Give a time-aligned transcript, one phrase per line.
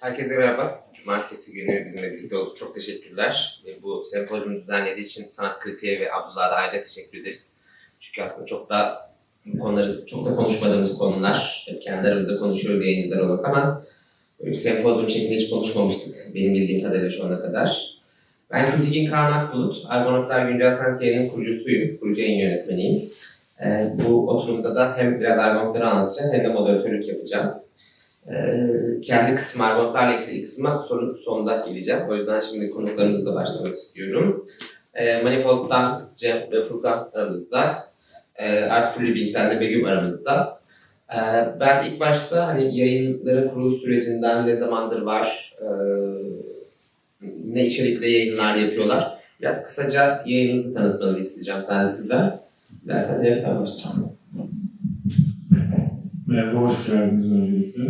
[0.00, 0.84] Herkese merhaba.
[0.94, 3.62] Cumartesi günü bizimle birlikte olduğunuz çok teşekkürler.
[3.82, 7.60] Bu sempozyumu düzenlediği için Sanat Kritiğe ve Abdullah'a da ayrıca teşekkür ederiz.
[8.00, 9.10] Çünkü aslında çok da
[9.46, 11.66] bu konuları çok da konuşmadığımız konular.
[11.68, 13.84] Hep kendi aramızda konuşuyoruz yayıncılar olarak ama
[14.40, 16.34] bir sempozyum şeklinde hiç konuşmamıştık.
[16.34, 17.96] Benim bildiğim kadarıyla şu ana kadar.
[18.50, 19.76] Ben Kritik'in Kaan Akbulut.
[19.88, 21.96] Argonotlar Güncel Sanat Yayını'nın kurucusuyum.
[21.96, 23.10] Kurucu yayın yönetmeniyim.
[23.64, 27.65] Ee, bu oturumda da hem biraz Argonotları anlatacağım hem de moderatörlük yapacağım.
[28.30, 32.02] Ee, kendi kısmı Argonotlarla ilgili kısma sorun sonunda geleceğim.
[32.08, 34.46] O yüzden şimdi konuklarımızla başlamak istiyorum.
[34.94, 37.88] Ee, Manifold'dan Cem ve Furkan aramızda.
[38.36, 40.60] Ee, Artful Living'den de Begüm aramızda.
[41.12, 41.16] Ee,
[41.60, 45.68] ben ilk başta hani yayınların kuruluş sürecinden ne zamandır var, e,
[47.44, 49.18] ne içerikle yayınlar yapıyorlar.
[49.40, 52.40] Biraz kısaca yayınınızı tanıtmanızı isteyeceğim sen sizden.
[52.88, 53.90] Dersen Cem sen başla.
[56.26, 57.82] Merhaba, hoş geldiniz öncelikle.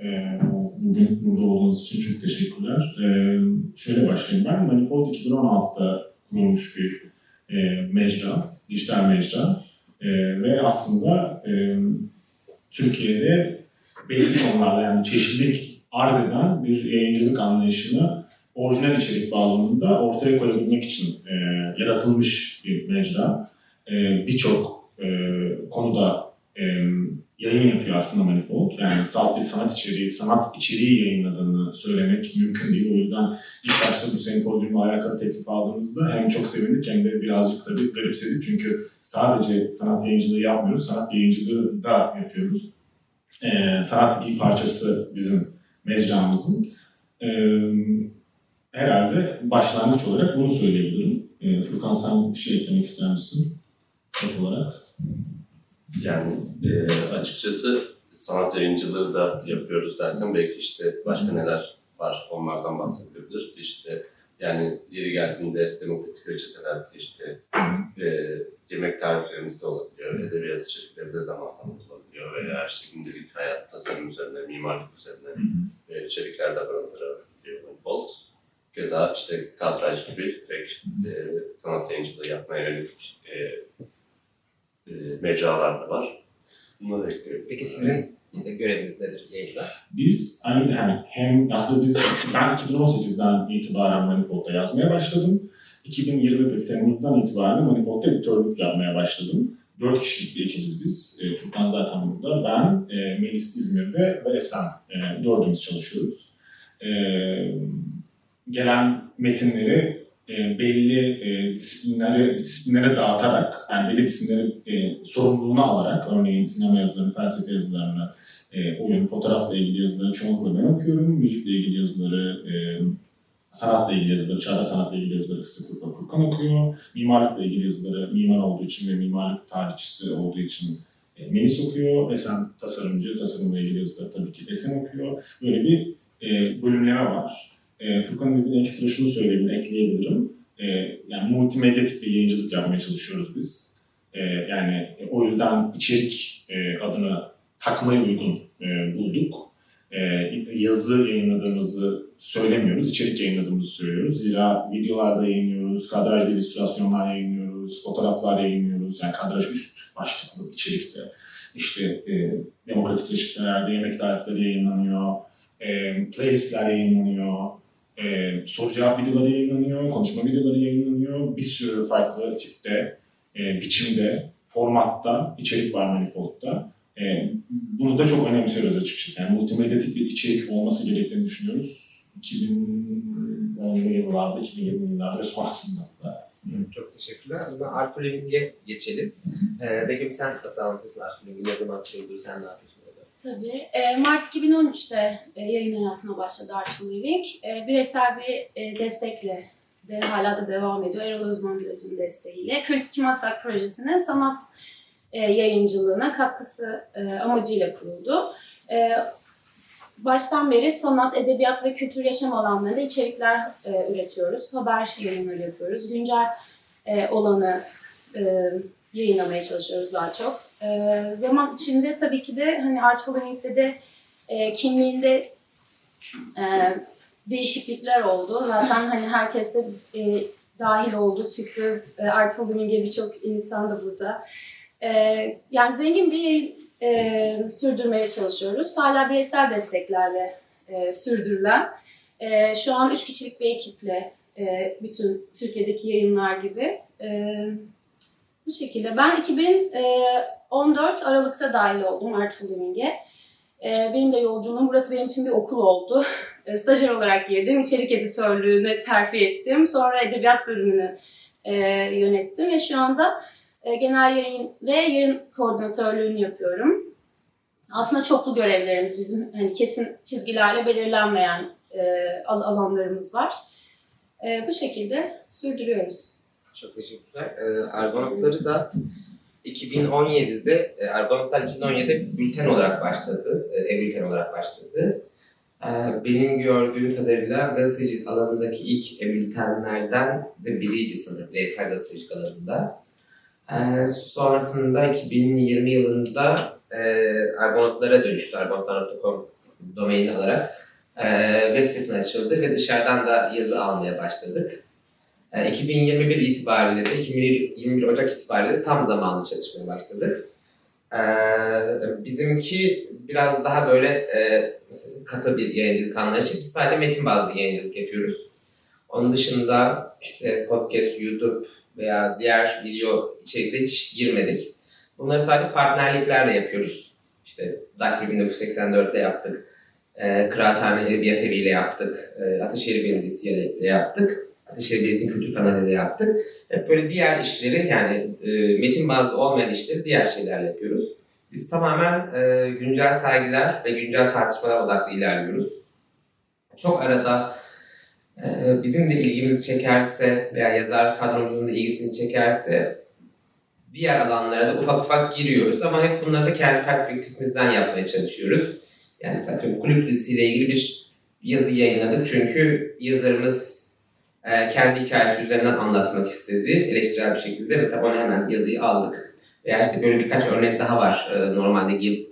[0.00, 0.38] Ee,
[0.78, 2.96] bugün burada olduğunuz için çok teşekkürler.
[3.02, 3.40] Ee,
[3.76, 4.66] şöyle başlayayım ben.
[4.66, 7.06] Manifold 2016'da kurulmuş bir
[7.56, 9.56] e, mecra, dijital mecra.
[10.00, 10.08] E,
[10.42, 11.52] ve aslında e,
[12.70, 13.60] Türkiye'de
[14.08, 21.26] belli konularda yani çeşitlilik arz eden bir yayıncılık anlayışını orijinal içerik bağlamında ortaya koyabilmek için
[21.26, 21.34] e,
[21.78, 23.50] yaratılmış bir mecra.
[23.90, 23.92] E,
[24.26, 24.76] Birçok
[25.70, 26.62] konuda e,
[27.38, 28.78] yayın yapıyor aslında Manifold.
[28.78, 32.92] Yani salt bir sanat içeriği, sanat içeriği yayınladığını söylemek mümkün değil.
[32.92, 37.64] O yüzden ilk başta bu sempozyumla alakalı teklif aldığımızda hem çok sevindik hem de birazcık
[37.64, 38.42] tabii garipsedik.
[38.42, 42.74] Çünkü sadece sanat yayıncılığı yapmıyoruz, sanat yayıncılığı da yapıyoruz.
[43.42, 45.48] Ee, sanat bir parçası bizim
[45.84, 46.66] mecramızın.
[47.22, 47.26] Ee,
[48.72, 51.26] herhalde başlangıç olarak bunu söyleyebilirim.
[51.40, 53.58] Ee, Furkan sen bir şey eklemek ister misin?
[54.24, 54.74] Ek olarak.
[56.02, 63.54] Yani e, açıkçası sanat yayıncılığı da yapıyoruz derken belki işte başka neler var onlardan bahsedebilir.
[63.56, 64.06] İşte
[64.40, 67.40] yani yeri geldiğinde demokratik reçeteler işte
[68.00, 68.38] e,
[68.70, 74.08] yemek tariflerimiz de olabiliyor, edebiyat içerikleri de zaman zaman olabiliyor veya işte gündelik hayat tasarım
[74.08, 75.28] üzerine, mimarlık üzerine
[75.88, 77.62] e, içerikler de barındırabiliyor.
[77.72, 78.08] Unfold.
[78.74, 80.72] Keza işte kadraj gibi direkt
[81.06, 83.36] e, sanat yayıncılığı yapmaya yönelik e,
[84.88, 84.92] e,
[85.22, 86.08] mecralar da var.
[86.80, 87.46] Bunları ekliyorum.
[87.48, 89.66] Peki sizin göreviniz nedir yayında?
[89.92, 91.96] Biz aynı yani hem aslında biz
[92.34, 95.50] ben 2018'den itibaren Manifold'da yazmaya başladım.
[95.84, 99.58] 2021 Temmuz'dan itibaren Manifold'da editörlük yapmaya başladım.
[99.80, 101.22] Dört kişilik bir ekibiz biz.
[101.24, 102.44] E, Furkan zaten burada.
[102.44, 104.64] Ben, e, Melis İzmir'de ve Esen.
[104.90, 106.36] E, dördümüz çalışıyoruz.
[106.80, 106.88] E,
[108.50, 109.95] gelen metinleri
[110.28, 117.14] e, belli e, disiplinlere, disiplinlere dağıtarak, yani belli disiplinleri e, sorumluluğuna alarak, örneğin sinema yazılarını,
[117.14, 118.10] felsefe yazılarını,
[118.52, 121.10] e, oyun, fotoğrafla ilgili yazıları çoğunlukla ben okuyorum.
[121.10, 122.54] Müzikle ilgili yazıları, e,
[123.50, 126.78] sanatla ilgili yazıları, çağdaş sanatla ilgili yazıları sıklıkla Furkan okuyor.
[126.94, 130.76] Mimarlıkla ilgili yazıları mimar olduğu için ve mimarlık tarihçisi olduğu için
[131.16, 132.12] e, Melis okuyor.
[132.12, 135.24] Esen tasarımcı, tasarımla ilgili yazıları tabii ki Esen okuyor.
[135.42, 137.55] Böyle bir e, bölümleme var.
[137.80, 140.32] E, Furkan'ın dediğine ekstra şunu söyleyebilirim, ekleyebilirim.
[140.58, 140.66] E,
[141.08, 143.76] yani multimedyatik bir yayıncılık yapmaya çalışıyoruz biz.
[144.12, 147.22] E, yani e, o yüzden içerik e, adını
[147.58, 149.34] takmayı uygun e, bulduk.
[149.90, 150.00] E,
[150.54, 154.22] yazı yayınladığımızı söylemiyoruz, içerik yayınladığımızı söylüyoruz.
[154.22, 159.02] Zira videolarda yayınlıyoruz, kadrajlı illüstrasyonlar yayınlıyoruz, fotoğraflar yayınlıyoruz.
[159.02, 161.00] Yani kadraj üst başlıklı içerikte.
[161.54, 162.34] İşte e,
[162.66, 165.14] demokratik reçetelerde yemek tarifleri yayınlanıyor,
[165.60, 165.66] e,
[166.10, 167.50] playlistler yayınlanıyor,
[167.98, 171.36] e, soru cevap videoları yayınlanıyor, konuşma videoları yayınlanıyor.
[171.36, 172.98] Bir sürü farklı tipte,
[173.36, 176.72] e, biçimde, formatta içerik var Manifold'da.
[176.98, 177.02] E,
[177.50, 179.22] bunu da çok önemsiyoruz açıkçası.
[179.22, 181.96] Yani multimedyatik bir içerik olması gerektiğini düşünüyoruz.
[182.22, 186.26] 2010'lu yıllarda, 2020'li yıllarda sonrasında da.
[186.70, 187.40] Çok teşekkürler.
[187.54, 188.02] O zaman Arthur
[188.66, 189.12] geçelim.
[189.62, 191.26] Ee, Begüm sen nasıl anlatırsın Arthur?
[191.44, 192.18] Ne zaman kuruldu?
[192.18, 192.75] Sen ne yapıyorsun?
[193.26, 193.68] Tabii.
[193.72, 197.26] E, Mart 2013'te e, yayın hayatına başladı Artful Living.
[197.26, 199.44] E, bireysel bir e, destekle
[199.88, 201.04] de hala da devam ediyor.
[201.04, 202.62] Erol Özman Gülec'in desteğiyle.
[202.62, 204.38] 42 Maslak projesinin sanat
[205.12, 206.84] yayıncılığına katkısı
[207.22, 208.34] amacıyla kuruldu.
[209.98, 213.50] Baştan beri sanat, edebiyat ve kültür yaşam alanlarında içerikler
[213.90, 214.54] üretiyoruz.
[214.54, 215.88] Haber yayınları yapıyoruz.
[215.88, 216.26] Güncel
[217.10, 217.60] olanı
[218.96, 220.40] yayınlamaya çalışıyoruz daha çok.
[220.62, 223.76] E, zaman içinde tabii ki de hani Artful Living'de de
[224.28, 225.32] e, kimliğinde
[226.38, 226.44] e,
[227.26, 228.44] değişiklikler oldu.
[228.46, 229.64] Zaten hani herkes de
[229.94, 230.26] e,
[230.58, 231.84] dahil oldu, çıktı.
[231.98, 234.24] E, Artful Living'e birçok insan da burada.
[234.82, 234.90] E,
[235.50, 238.76] yani zengin bir yayın e, sürdürmeye çalışıyoruz.
[238.76, 241.68] Hala bireysel desteklerle e, sürdürülen.
[242.20, 246.80] E, şu an üç kişilik bir ekiple e, bütün Türkiye'deki yayınlar gibi.
[247.00, 247.34] E,
[248.46, 248.96] bu şekilde.
[248.96, 252.96] Ben 2014 Aralık'ta dahil oldum Artful Living'e.
[253.64, 256.04] E, benim de yolculuğum, burası benim için bir okul oldu.
[256.46, 259.66] E, stajyer olarak girdim, içerik editörlüğüne terfi ettim.
[259.66, 260.98] Sonra edebiyat bölümünü
[261.44, 261.54] e,
[261.94, 263.22] yönettim ve şu anda
[263.62, 266.94] e, genel yayın ve yayın koordinatörlüğünü yapıyorum.
[267.72, 271.82] Aslında çoklu görevlerimiz bizim hani kesin çizgilerle belirlenmeyen e,
[272.26, 273.34] alanlarımız var.
[274.26, 276.25] E, bu şekilde sürdürüyoruz.
[276.60, 277.34] Çok teşekkürler.
[277.38, 278.70] Ee, Argonotları da
[279.44, 285.02] 2017'de, e, Argonotlar 2017'de bülten olarak başladı, e-bülten olarak başladı.
[285.64, 285.68] Ee,
[286.04, 292.82] benim gördüğüm kadarıyla gazetecilik alanındaki ilk e-bültenlerden de biriydi sanırım, bireysel gazetecilik alanında.
[293.52, 296.80] Ee, sonrasında 2020 yılında e,
[297.38, 299.26] Argonotlara dönüştü, argonotlar.com
[299.76, 300.54] domaini alarak
[300.96, 301.06] e,
[301.46, 304.65] web sitesine açıldı ve dışarıdan da yazı almaya başladık.
[305.36, 310.28] Yani 2021 itibariyle de 2021 Ocak itibariyle de tam zamanlı çalışmaya başladık.
[310.92, 316.34] Ee, bizimki biraz daha böyle e, mesela katı bir yayıncılık anlayışı.
[316.34, 318.30] Biz sadece metin bazlı yayıncılık yapıyoruz.
[318.88, 321.46] Onun dışında işte podcast, YouTube
[321.76, 324.48] veya diğer video içerikleri hiç girmedik.
[324.98, 326.96] Bunları sadece partnerliklerle yapıyoruz.
[327.24, 329.48] İşte Dakri 1984'te yaptık.
[329.94, 332.14] E, Kıraathane Edebiyat Evi ile yaptık.
[332.20, 334.25] E, Ataşehir Belediyesi ile yaptık.
[334.46, 336.20] Ataşehir Belediyesi Kültür Kanalı ile yaptık.
[336.48, 340.92] Hep böyle diğer işleri yani e, metin bazlı olmayan işleri diğer şeylerle yapıyoruz.
[341.32, 345.52] Biz tamamen e, güncel sergiler ve güncel tartışmalar odaklı ilerliyoruz.
[346.56, 347.36] Çok arada
[348.18, 348.26] e,
[348.62, 352.78] bizim de ilgimizi çekerse veya yazar kadromuzun da ilgisini çekerse
[353.74, 358.56] diğer alanlara da ufak ufak giriyoruz ama hep bunları da kendi perspektifimizden yapmaya çalışıyoruz.
[359.00, 360.92] Yani mesela kulüp dizisiyle ilgili bir
[361.22, 363.65] yazı yayınladık çünkü yazarımız
[364.26, 367.56] e, kendi hikayesi üzerinden anlatmak istedi eleştirel bir şekilde.
[367.56, 369.14] Mesela ona hemen yazıyı aldık.
[369.44, 372.06] Veya işte böyle birkaç örnek daha var e, normalde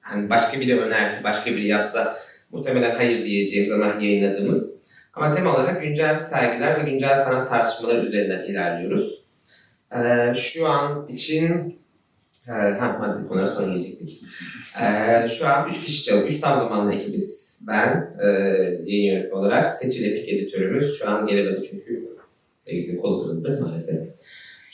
[0.00, 2.16] hani başka biri önerse, başka biri yapsa
[2.50, 4.82] muhtemelen hayır diyeceğim zaman yayınladığımız.
[5.14, 9.22] Ama tema olarak güncel sergiler ve güncel sanat tartışmaları üzerinden ilerliyoruz.
[9.96, 11.78] Ee, şu an için
[12.48, 14.22] e, ha, maddi sonra gelecektik.
[14.82, 16.34] Ee, şu an 3 kişi çalışıyoruz.
[16.34, 18.26] 3 tam zamanlı ekibiz ben e,
[18.86, 20.98] yayın yönetmeni olarak Seçil Epik editörümüz.
[20.98, 22.08] Şu an gelemedi çünkü
[22.56, 24.08] sevgisinin kolu kırıldı maalesef.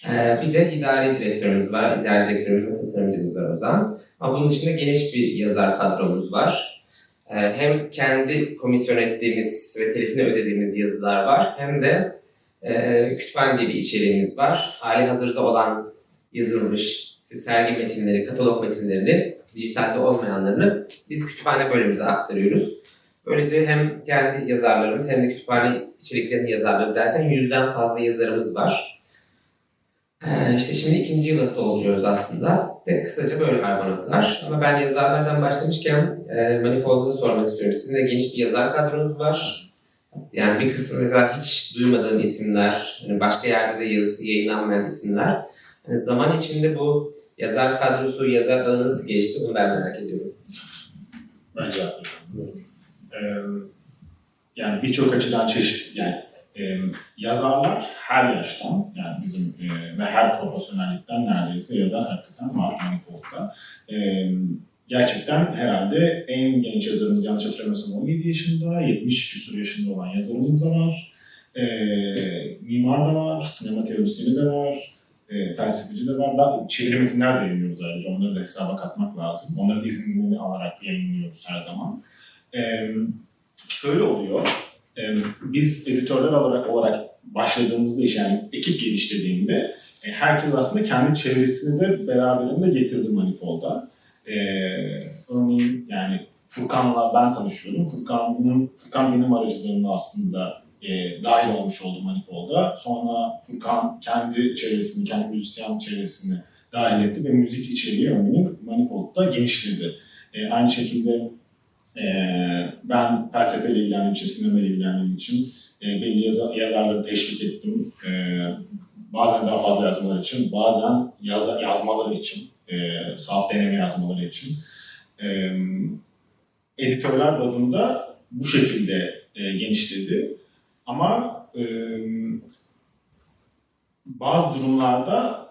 [0.06, 1.98] E, bir de idari direktörümüz var.
[1.98, 4.00] İdari direktörümüz ve tasarımcımız var Ozan.
[4.20, 6.82] Ama bunun dışında geniş bir yazar kadromuz var.
[7.30, 11.54] E, hem kendi komisyon ettiğimiz ve telifini ödediğimiz yazılar var.
[11.56, 12.18] Hem de
[12.62, 14.76] e, kütüphane diye bir içeriğimiz var.
[14.80, 15.92] Hali hazırda olan
[16.32, 22.78] yazılmış sergi metinleri, katalog metinlerini, dijitalde olmayanlarını biz kütüphane bölümümüze aktarıyoruz.
[23.26, 29.00] Böylece hem kendi yazarlarımız hem de kütüphane içeriklerinin yazarları derken yüzden fazla yazarımız var.
[30.26, 32.70] Ee, işte şimdi ikinci yılı dolduruyoruz aslında.
[32.88, 34.42] Ve kısaca böyle argonotlar.
[34.46, 37.78] Ama ben yazarlardan başlamışken e, Manifold'u sormak istiyorum.
[37.80, 39.68] Sizin de geniş bir yazar kadronuz var.
[40.32, 45.42] Yani bir kısmı mesela hiç duymadığım isimler, yani başka yerde de yazısı yayınlanmayan isimler.
[45.88, 50.34] Yani zaman içinde bu yazar kadrosu, yazar alanı nasıl gelişti bunu ben merak ediyorum.
[51.56, 51.82] Bence
[54.58, 56.16] yani birçok açıdan çeşit yani
[56.58, 56.78] e,
[57.16, 63.54] yazarlar her yaştan yani bizim e, ve her profesyonellikten neredeyse yazar hakikaten var Manifold'da.
[63.94, 63.96] E,
[64.88, 70.70] gerçekten herhalde en genç yazarımız yanlış hatırlamıyorsam 17 yaşında, 70 küsur yaşında olan yazarımız da
[70.70, 71.12] var.
[71.54, 71.64] E,
[72.60, 74.76] mimar da var, sinema teorisyeni de var,
[75.28, 76.38] e, felsefeci de var.
[76.38, 78.10] Daha çeviri metinler de yayınlıyoruz ayrıca.
[78.10, 79.58] Onları da hesaba katmak lazım.
[79.58, 82.02] Onların izinlerini alarak yayınlıyoruz her zaman.
[82.54, 82.60] E,
[83.68, 84.48] şöyle oluyor.
[84.98, 85.02] E,
[85.42, 92.06] biz editörler olarak, olarak başladığımızda iş yani ekip genişlediğinde e, herkes aslında kendi çevresini de
[92.06, 93.90] beraberinde getirdi Manifold'a.
[94.26, 94.34] E,
[95.28, 97.86] örneğin yani Furkan'la ben tanışıyordum.
[97.86, 102.76] Furkan'ın, Furkan benim aracılığımla aslında e, dahil olmuş oldu Manifold'a.
[102.76, 106.38] Sonra Furkan kendi çevresini, kendi müzisyen çevresini
[106.72, 109.94] dahil etti ve müzik içeriği örneğin Manifold'da genişledi.
[110.34, 111.30] E, aynı şekilde
[111.96, 112.06] e,
[112.84, 117.92] ben felsefeyle ilgilendiğim için, sinemayla ilgilendiğim için e, belli yazar, yazarları teşvik ettim.
[118.08, 118.10] E,
[119.12, 122.76] bazen daha fazla yazmaları için, bazen yaz, yazmaları için, e,
[123.16, 124.56] saat deneme yazmaları için.
[125.22, 125.26] E,
[126.78, 130.37] editörler bazında bu şekilde e, genişledi.
[130.88, 131.62] Ama e,
[134.06, 135.48] bazı durumlarda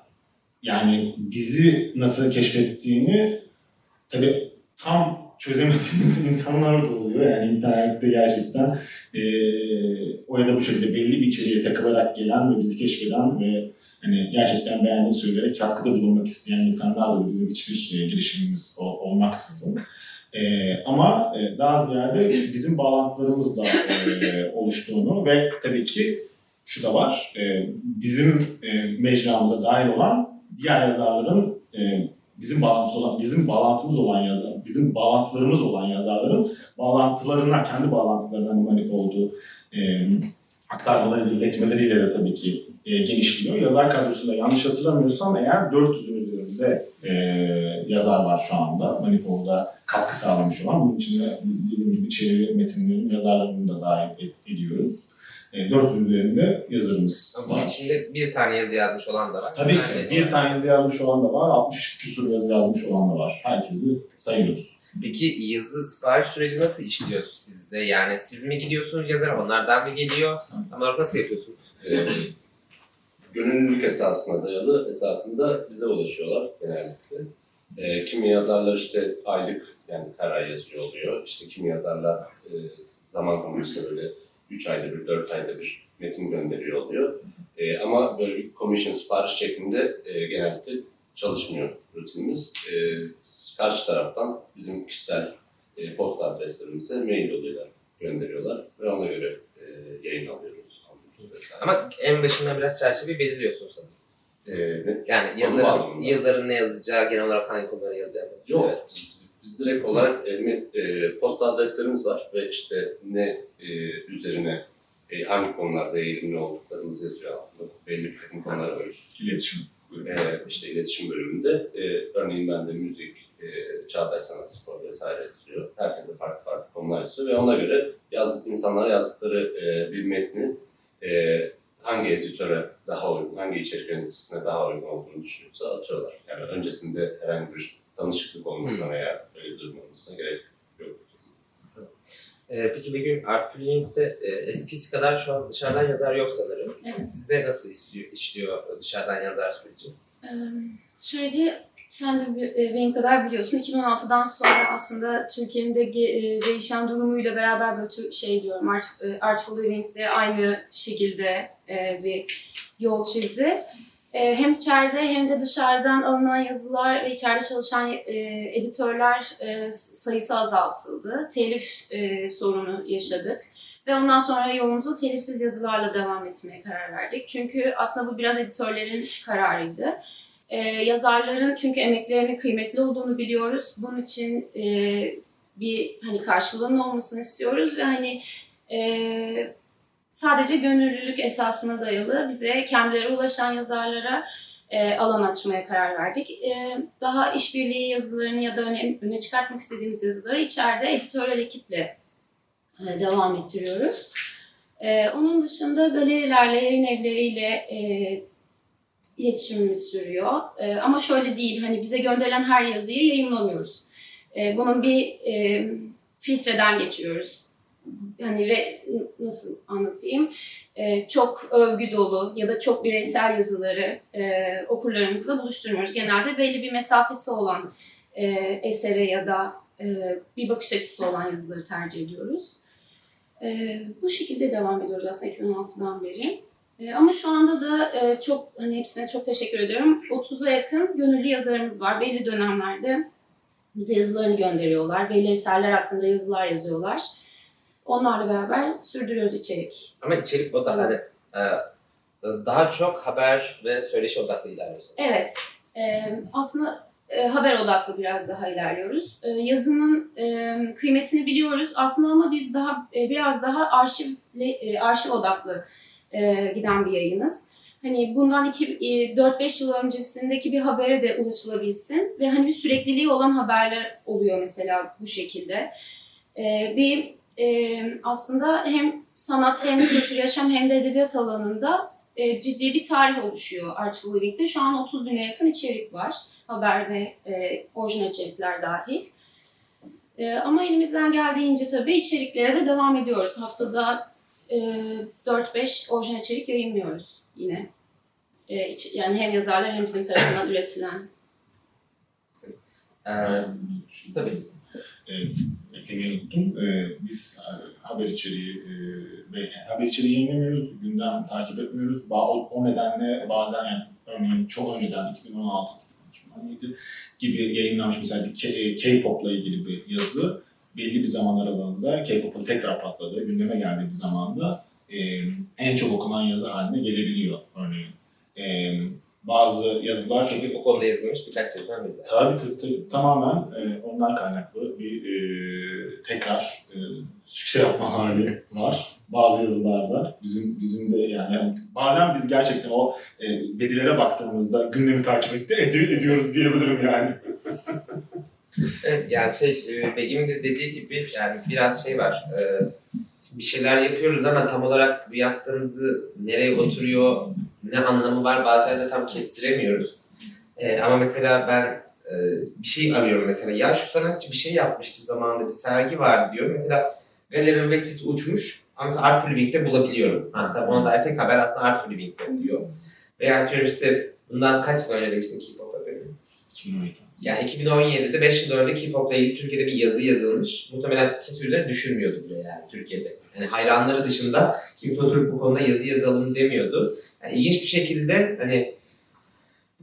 [0.64, 3.40] yani bizi nasıl keşfettiğini
[4.10, 7.30] tabii tam çözemediğimiz insanlar da oluyor.
[7.32, 8.80] Yani internette gerçekten
[9.14, 9.22] e,
[10.28, 15.14] orada bu şekilde belli bir içeriğe takılarak gelen ve bizi keşfeden ve hani gerçekten beğendiğini
[15.14, 19.80] söyleyerek katkıda bulunmak isteyen insanlar da bizim hiçbir e, girişimimiz ol, olmaksızın.
[20.38, 20.44] E,
[20.86, 26.20] ama daha ziyade bizim bağlantılarımızla e, oluştuğunu ve tabii ki
[26.66, 33.20] şu da var, e, bizim e, mecramıza dahil olan diğer yazarların e, bizim bağlantımız olan,
[33.20, 39.32] bizim bağlantımız olan yazar, bizim bağlantılarımız olan yazarların bağlantılarına, kendi bağlantılarına hani manifoldu
[39.74, 39.80] e,
[40.70, 43.56] aktarmaları, iletmeleriyle de tabii ki e, genişliyor.
[43.56, 47.14] Yazar kadrosunda yanlış hatırlamıyorsam eğer 400'ün üzerinde e,
[47.88, 49.00] yazar var şu anda.
[49.00, 50.82] Manifold'a katkı sağlamış olan.
[50.82, 55.10] Bunun içinde dediğim gibi çeviri metinlerin yazarlarını da dahil ediyoruz.
[55.54, 57.66] E, 400 üzerinde yazarımız Bunun var.
[57.68, 59.56] içinde bir tane yazı yazmış olan da var.
[59.56, 59.80] Tabii ki.
[59.98, 63.34] Yani- Bir tane yazı yazmış olan da var, 60 küsur yazı yazmış olan da var.
[63.44, 64.78] Herkesi sayıyoruz.
[65.02, 67.78] Peki yazı sipariş süreci nasıl işliyor sizde?
[67.80, 70.40] Yani siz mi gidiyorsunuz yazara, onlardan mı geliyor?
[70.72, 71.60] Tam olarak nasıl yapıyorsunuz?
[73.38, 77.18] Gönüllülük esasına dayalı esasında bize ulaşıyorlar genellikle.
[77.78, 81.24] E, kimi yazarlar işte aylık yani her ay yazıyor oluyor.
[81.26, 82.54] İşte kimi yazarlar e,
[83.08, 84.12] zaman zaman işte böyle
[84.50, 87.20] 3 ayda bir, 4 ayda bir metin gönderiyor oluyor.
[87.58, 90.72] E, ama böyle bir commission sipariş şeklinde e, genellikle
[91.16, 92.54] çalışmıyor rutinimiz.
[92.74, 92.76] E,
[93.58, 95.34] karşı taraftan bizim kişisel
[95.78, 97.68] e, posta adreslerimize mail yoluyla
[98.00, 99.64] gönderiyorlar ve ona göre e,
[100.04, 100.57] yayın alıyoruz.
[101.62, 103.94] Ama en başından biraz çerçeve belirliyorsunuz sanırım.
[104.48, 108.30] E, ne- Yani yazarın, yazarın ne yazacağı, genel olarak hangi konuları yazacağı.
[108.48, 108.66] Yok.
[108.70, 108.84] Evet.
[109.44, 110.32] Biz direkt olarak e,
[110.74, 113.68] e, posta adreslerimiz var ve işte ne e,
[114.08, 114.66] üzerine
[115.10, 117.70] e, hangi konularda eğilimli olduklarımız yazıyor altında.
[117.88, 118.86] Belli bir takım konular var.
[119.24, 119.60] İletişim.
[120.08, 120.14] E,
[120.48, 123.48] işte iletişim bölümünde e, örneğin bende müzik, e,
[123.88, 125.70] çağdaş sanat, spor vesaire yazıyor.
[125.76, 130.56] Herkese farklı farklı konular yazıyor ve ona göre yazdık insanlar yazdıkları e, bir metni
[131.04, 131.42] e,
[131.82, 136.14] hangi editöre daha uygun, hangi içerik yöneticisine daha uygun olduğunu düşünüyorsa atıyorlar.
[136.28, 140.42] Yani öncesinde herhangi bir tanışıklık olmasına veya öyle bir durum olmasına gerek
[140.80, 141.00] yok.
[142.50, 146.78] Ee, peki bir gün Artfullink'te e, eskisi kadar şu an dışarıdan yazar yok sanırım.
[146.86, 147.10] Evet.
[147.10, 149.88] Sizde nasıl işliyor, işliyor dışarıdan yazar süreci?
[150.24, 150.28] Ee,
[150.98, 151.54] Süreci
[151.90, 153.58] sen de e, benim kadar biliyorsun.
[153.58, 159.64] 2016'dan sonra aslında Türkiye'nin de e, değişen durumuyla beraber böyle şey diyorum Art, e, Artful
[159.64, 161.50] Living'de aynı şekilde
[162.04, 163.58] bir yol çizdi.
[164.12, 167.94] Hem içeride hem de dışarıdan alınan yazılar ve içeride çalışan
[168.54, 169.38] editörler
[169.72, 171.30] sayısı azaltıldı.
[171.34, 171.64] Telif
[172.32, 173.42] sorunu yaşadık.
[173.88, 177.28] Ve ondan sonra yolumuzu telifsiz yazılarla devam etmeye karar verdik.
[177.28, 179.98] Çünkü aslında bu biraz editörlerin kararıydı.
[180.50, 183.76] Ee, yazarların çünkü emeklerinin kıymetli olduğunu biliyoruz.
[183.78, 184.66] Bunun için e,
[185.56, 188.22] bir hani karşılığının olmasını istiyoruz ve hani
[188.72, 189.54] e,
[190.10, 194.24] sadece gönüllülük esasına dayalı bize kendileri ulaşan yazarlara
[194.70, 196.32] e, alan açmaya karar verdik.
[196.32, 201.98] E, daha işbirliği yazılarını ya da öne, öne çıkartmak istediğimiz yazıları içeride editörel ekiple
[202.80, 204.14] e, devam ettiriyoruz.
[204.80, 207.78] E, onun dışında galerilerle, yayın evleriyle e,
[209.18, 210.42] iletişimimiz sürüyor.
[210.58, 213.84] E, ama şöyle değil, hani bize gönderilen her yazıyı yayınlamıyoruz.
[214.38, 215.70] E, bunun bir e,
[216.20, 217.42] filtreden geçiyoruz.
[218.22, 218.86] Hani re,
[219.20, 220.32] nasıl anlatayım?
[220.76, 224.24] E, çok övgü dolu ya da çok bireysel yazıları e,
[224.70, 225.94] okurlarımızla buluşturmuyoruz.
[225.94, 227.72] Genelde belli bir mesafesi olan
[228.14, 228.26] e,
[228.64, 229.86] esere ya da e,
[230.38, 232.58] bir bakış açısı olan yazıları tercih ediyoruz.
[233.42, 236.47] E, bu şekilde devam ediyoruz aslında 2016'dan beri.
[236.80, 240.04] E, ama şu anda da e, çok hani hepsine çok teşekkür ediyorum.
[240.10, 242.02] 30'a yakın gönüllü yazarımız var.
[242.02, 243.12] Belli dönemlerde
[243.76, 245.10] bize yazılarını gönderiyorlar.
[245.10, 247.02] Belli eserler hakkında yazılar yazıyorlar.
[247.86, 249.96] Onlarla beraber sürdürüyoruz içerik.
[250.02, 250.96] Ama içerik o da hani
[251.36, 251.42] e,
[252.46, 254.96] daha çok haber ve söyleşi odaklı ilerliyorsunuz.
[254.98, 255.34] Evet.
[255.76, 256.04] e,
[256.34, 259.20] aslında e, haber odaklı biraz daha ilerliyoruz.
[259.24, 265.12] E, yazının e, kıymetini biliyoruz aslında ama biz daha e, biraz daha arşivle, e, arşiv
[265.12, 265.66] odaklı
[266.12, 267.48] e, giden bir yayınız.
[267.82, 273.10] Hani bundan iki, e, 4-5 yıl öncesindeki bir habere de ulaşılabilsin ve hani bir sürekliliği
[273.10, 275.72] olan haberler oluyor mesela bu şekilde.
[276.38, 282.74] E, bir e, aslında hem sanat hem kültür yaşam hem de edebiyat alanında e, ciddi
[282.74, 284.48] bir tarih oluşuyor Artful Living'de.
[284.48, 286.16] Şu an 30 bine yakın içerik var.
[286.48, 289.06] Haber ve e, orijinal içerikler dahil.
[290.18, 293.38] E, ama elimizden geldiğince tabii içeriklere de devam ediyoruz.
[293.42, 294.12] Haftada
[294.50, 294.58] e,
[295.26, 297.70] 4-5 orijinal içerik yayınlıyoruz yine.
[298.50, 301.08] E, iç- yani hem yazarlar hem bizim tarafından üretilen.
[303.08, 303.16] E,
[304.16, 304.38] tabii.
[305.10, 305.14] e,
[305.80, 306.64] eklemeyi unuttum.
[306.68, 307.42] E, biz
[307.82, 308.72] haber içeriği e,
[309.34, 312.10] ve haber içeriği yayınlamıyoruz, gündem takip etmiyoruz.
[312.12, 315.74] Ba- O, o nedenle bazen yani örneğin çok önceden 2016
[316.10, 316.76] 2017
[317.20, 320.44] gibi yayınlanmış mesela bir K- e, K-pop'la ilgili bir yazı
[320.78, 324.98] belli bir zaman aralığında K-pop'un tekrar patladığı, gündeme geldiği bir zamanda e,
[325.58, 327.88] en çok okunan yazı haline gelebiliyor örneğin.
[328.38, 328.46] E,
[329.24, 331.94] bazı yazılar çok Çünkü bu konuda yazılmış birkaç yazıdan biri.
[332.10, 332.88] Tabii tabii, tabii.
[332.88, 336.78] tamamen e, ondan kaynaklı bir e, tekrar e,
[337.26, 338.88] sükse yapma hali var.
[339.10, 343.28] Bazı yazılarda bizim bizim de yani, bazen biz gerçekten o e,
[343.60, 347.16] verilere baktığımızda gündemi takip etti, edi- ediyoruz diyebilirim yani.
[348.86, 352.26] Evet yani şey e, Begim'in de dediği gibi yani biraz şey var.
[352.40, 352.42] e,
[353.32, 357.28] bir şeyler yapıyoruz ama tam olarak bu yaptığımızı nereye oturuyor,
[357.64, 359.98] ne anlamı var bazen de tam kestiremiyoruz.
[360.58, 361.88] E, ama mesela ben
[362.58, 363.52] bir şey arıyorum mesela.
[363.52, 366.50] Ya şu sanatçı bir şey yapmıştı zamanında bir sergi var diyor.
[366.50, 366.96] Mesela
[367.32, 370.30] galerinin bekçisi uçmuş ama mesela Art Living'de bulabiliyorum.
[370.34, 372.62] Ha, tabii ona dair tek haber aslında Art Living'de diyor.
[373.20, 376.04] Veya diyorum işte bundan kaç yıl önce demiştim K-pop haberi.
[376.52, 377.07] 2012.
[377.22, 380.70] Yani 2017'de 5 yıl önce K-pop'la ilgili Türkiye'de bir yazı yazılmış.
[380.74, 383.16] Muhtemelen kimse üzerine düşünmüyordu bile yani Türkiye'de.
[383.36, 386.98] Yani hayranları dışında kimse oturup bu konuda yazı yazalım demiyordu.
[387.24, 388.76] Yani ilginç bir şekilde hani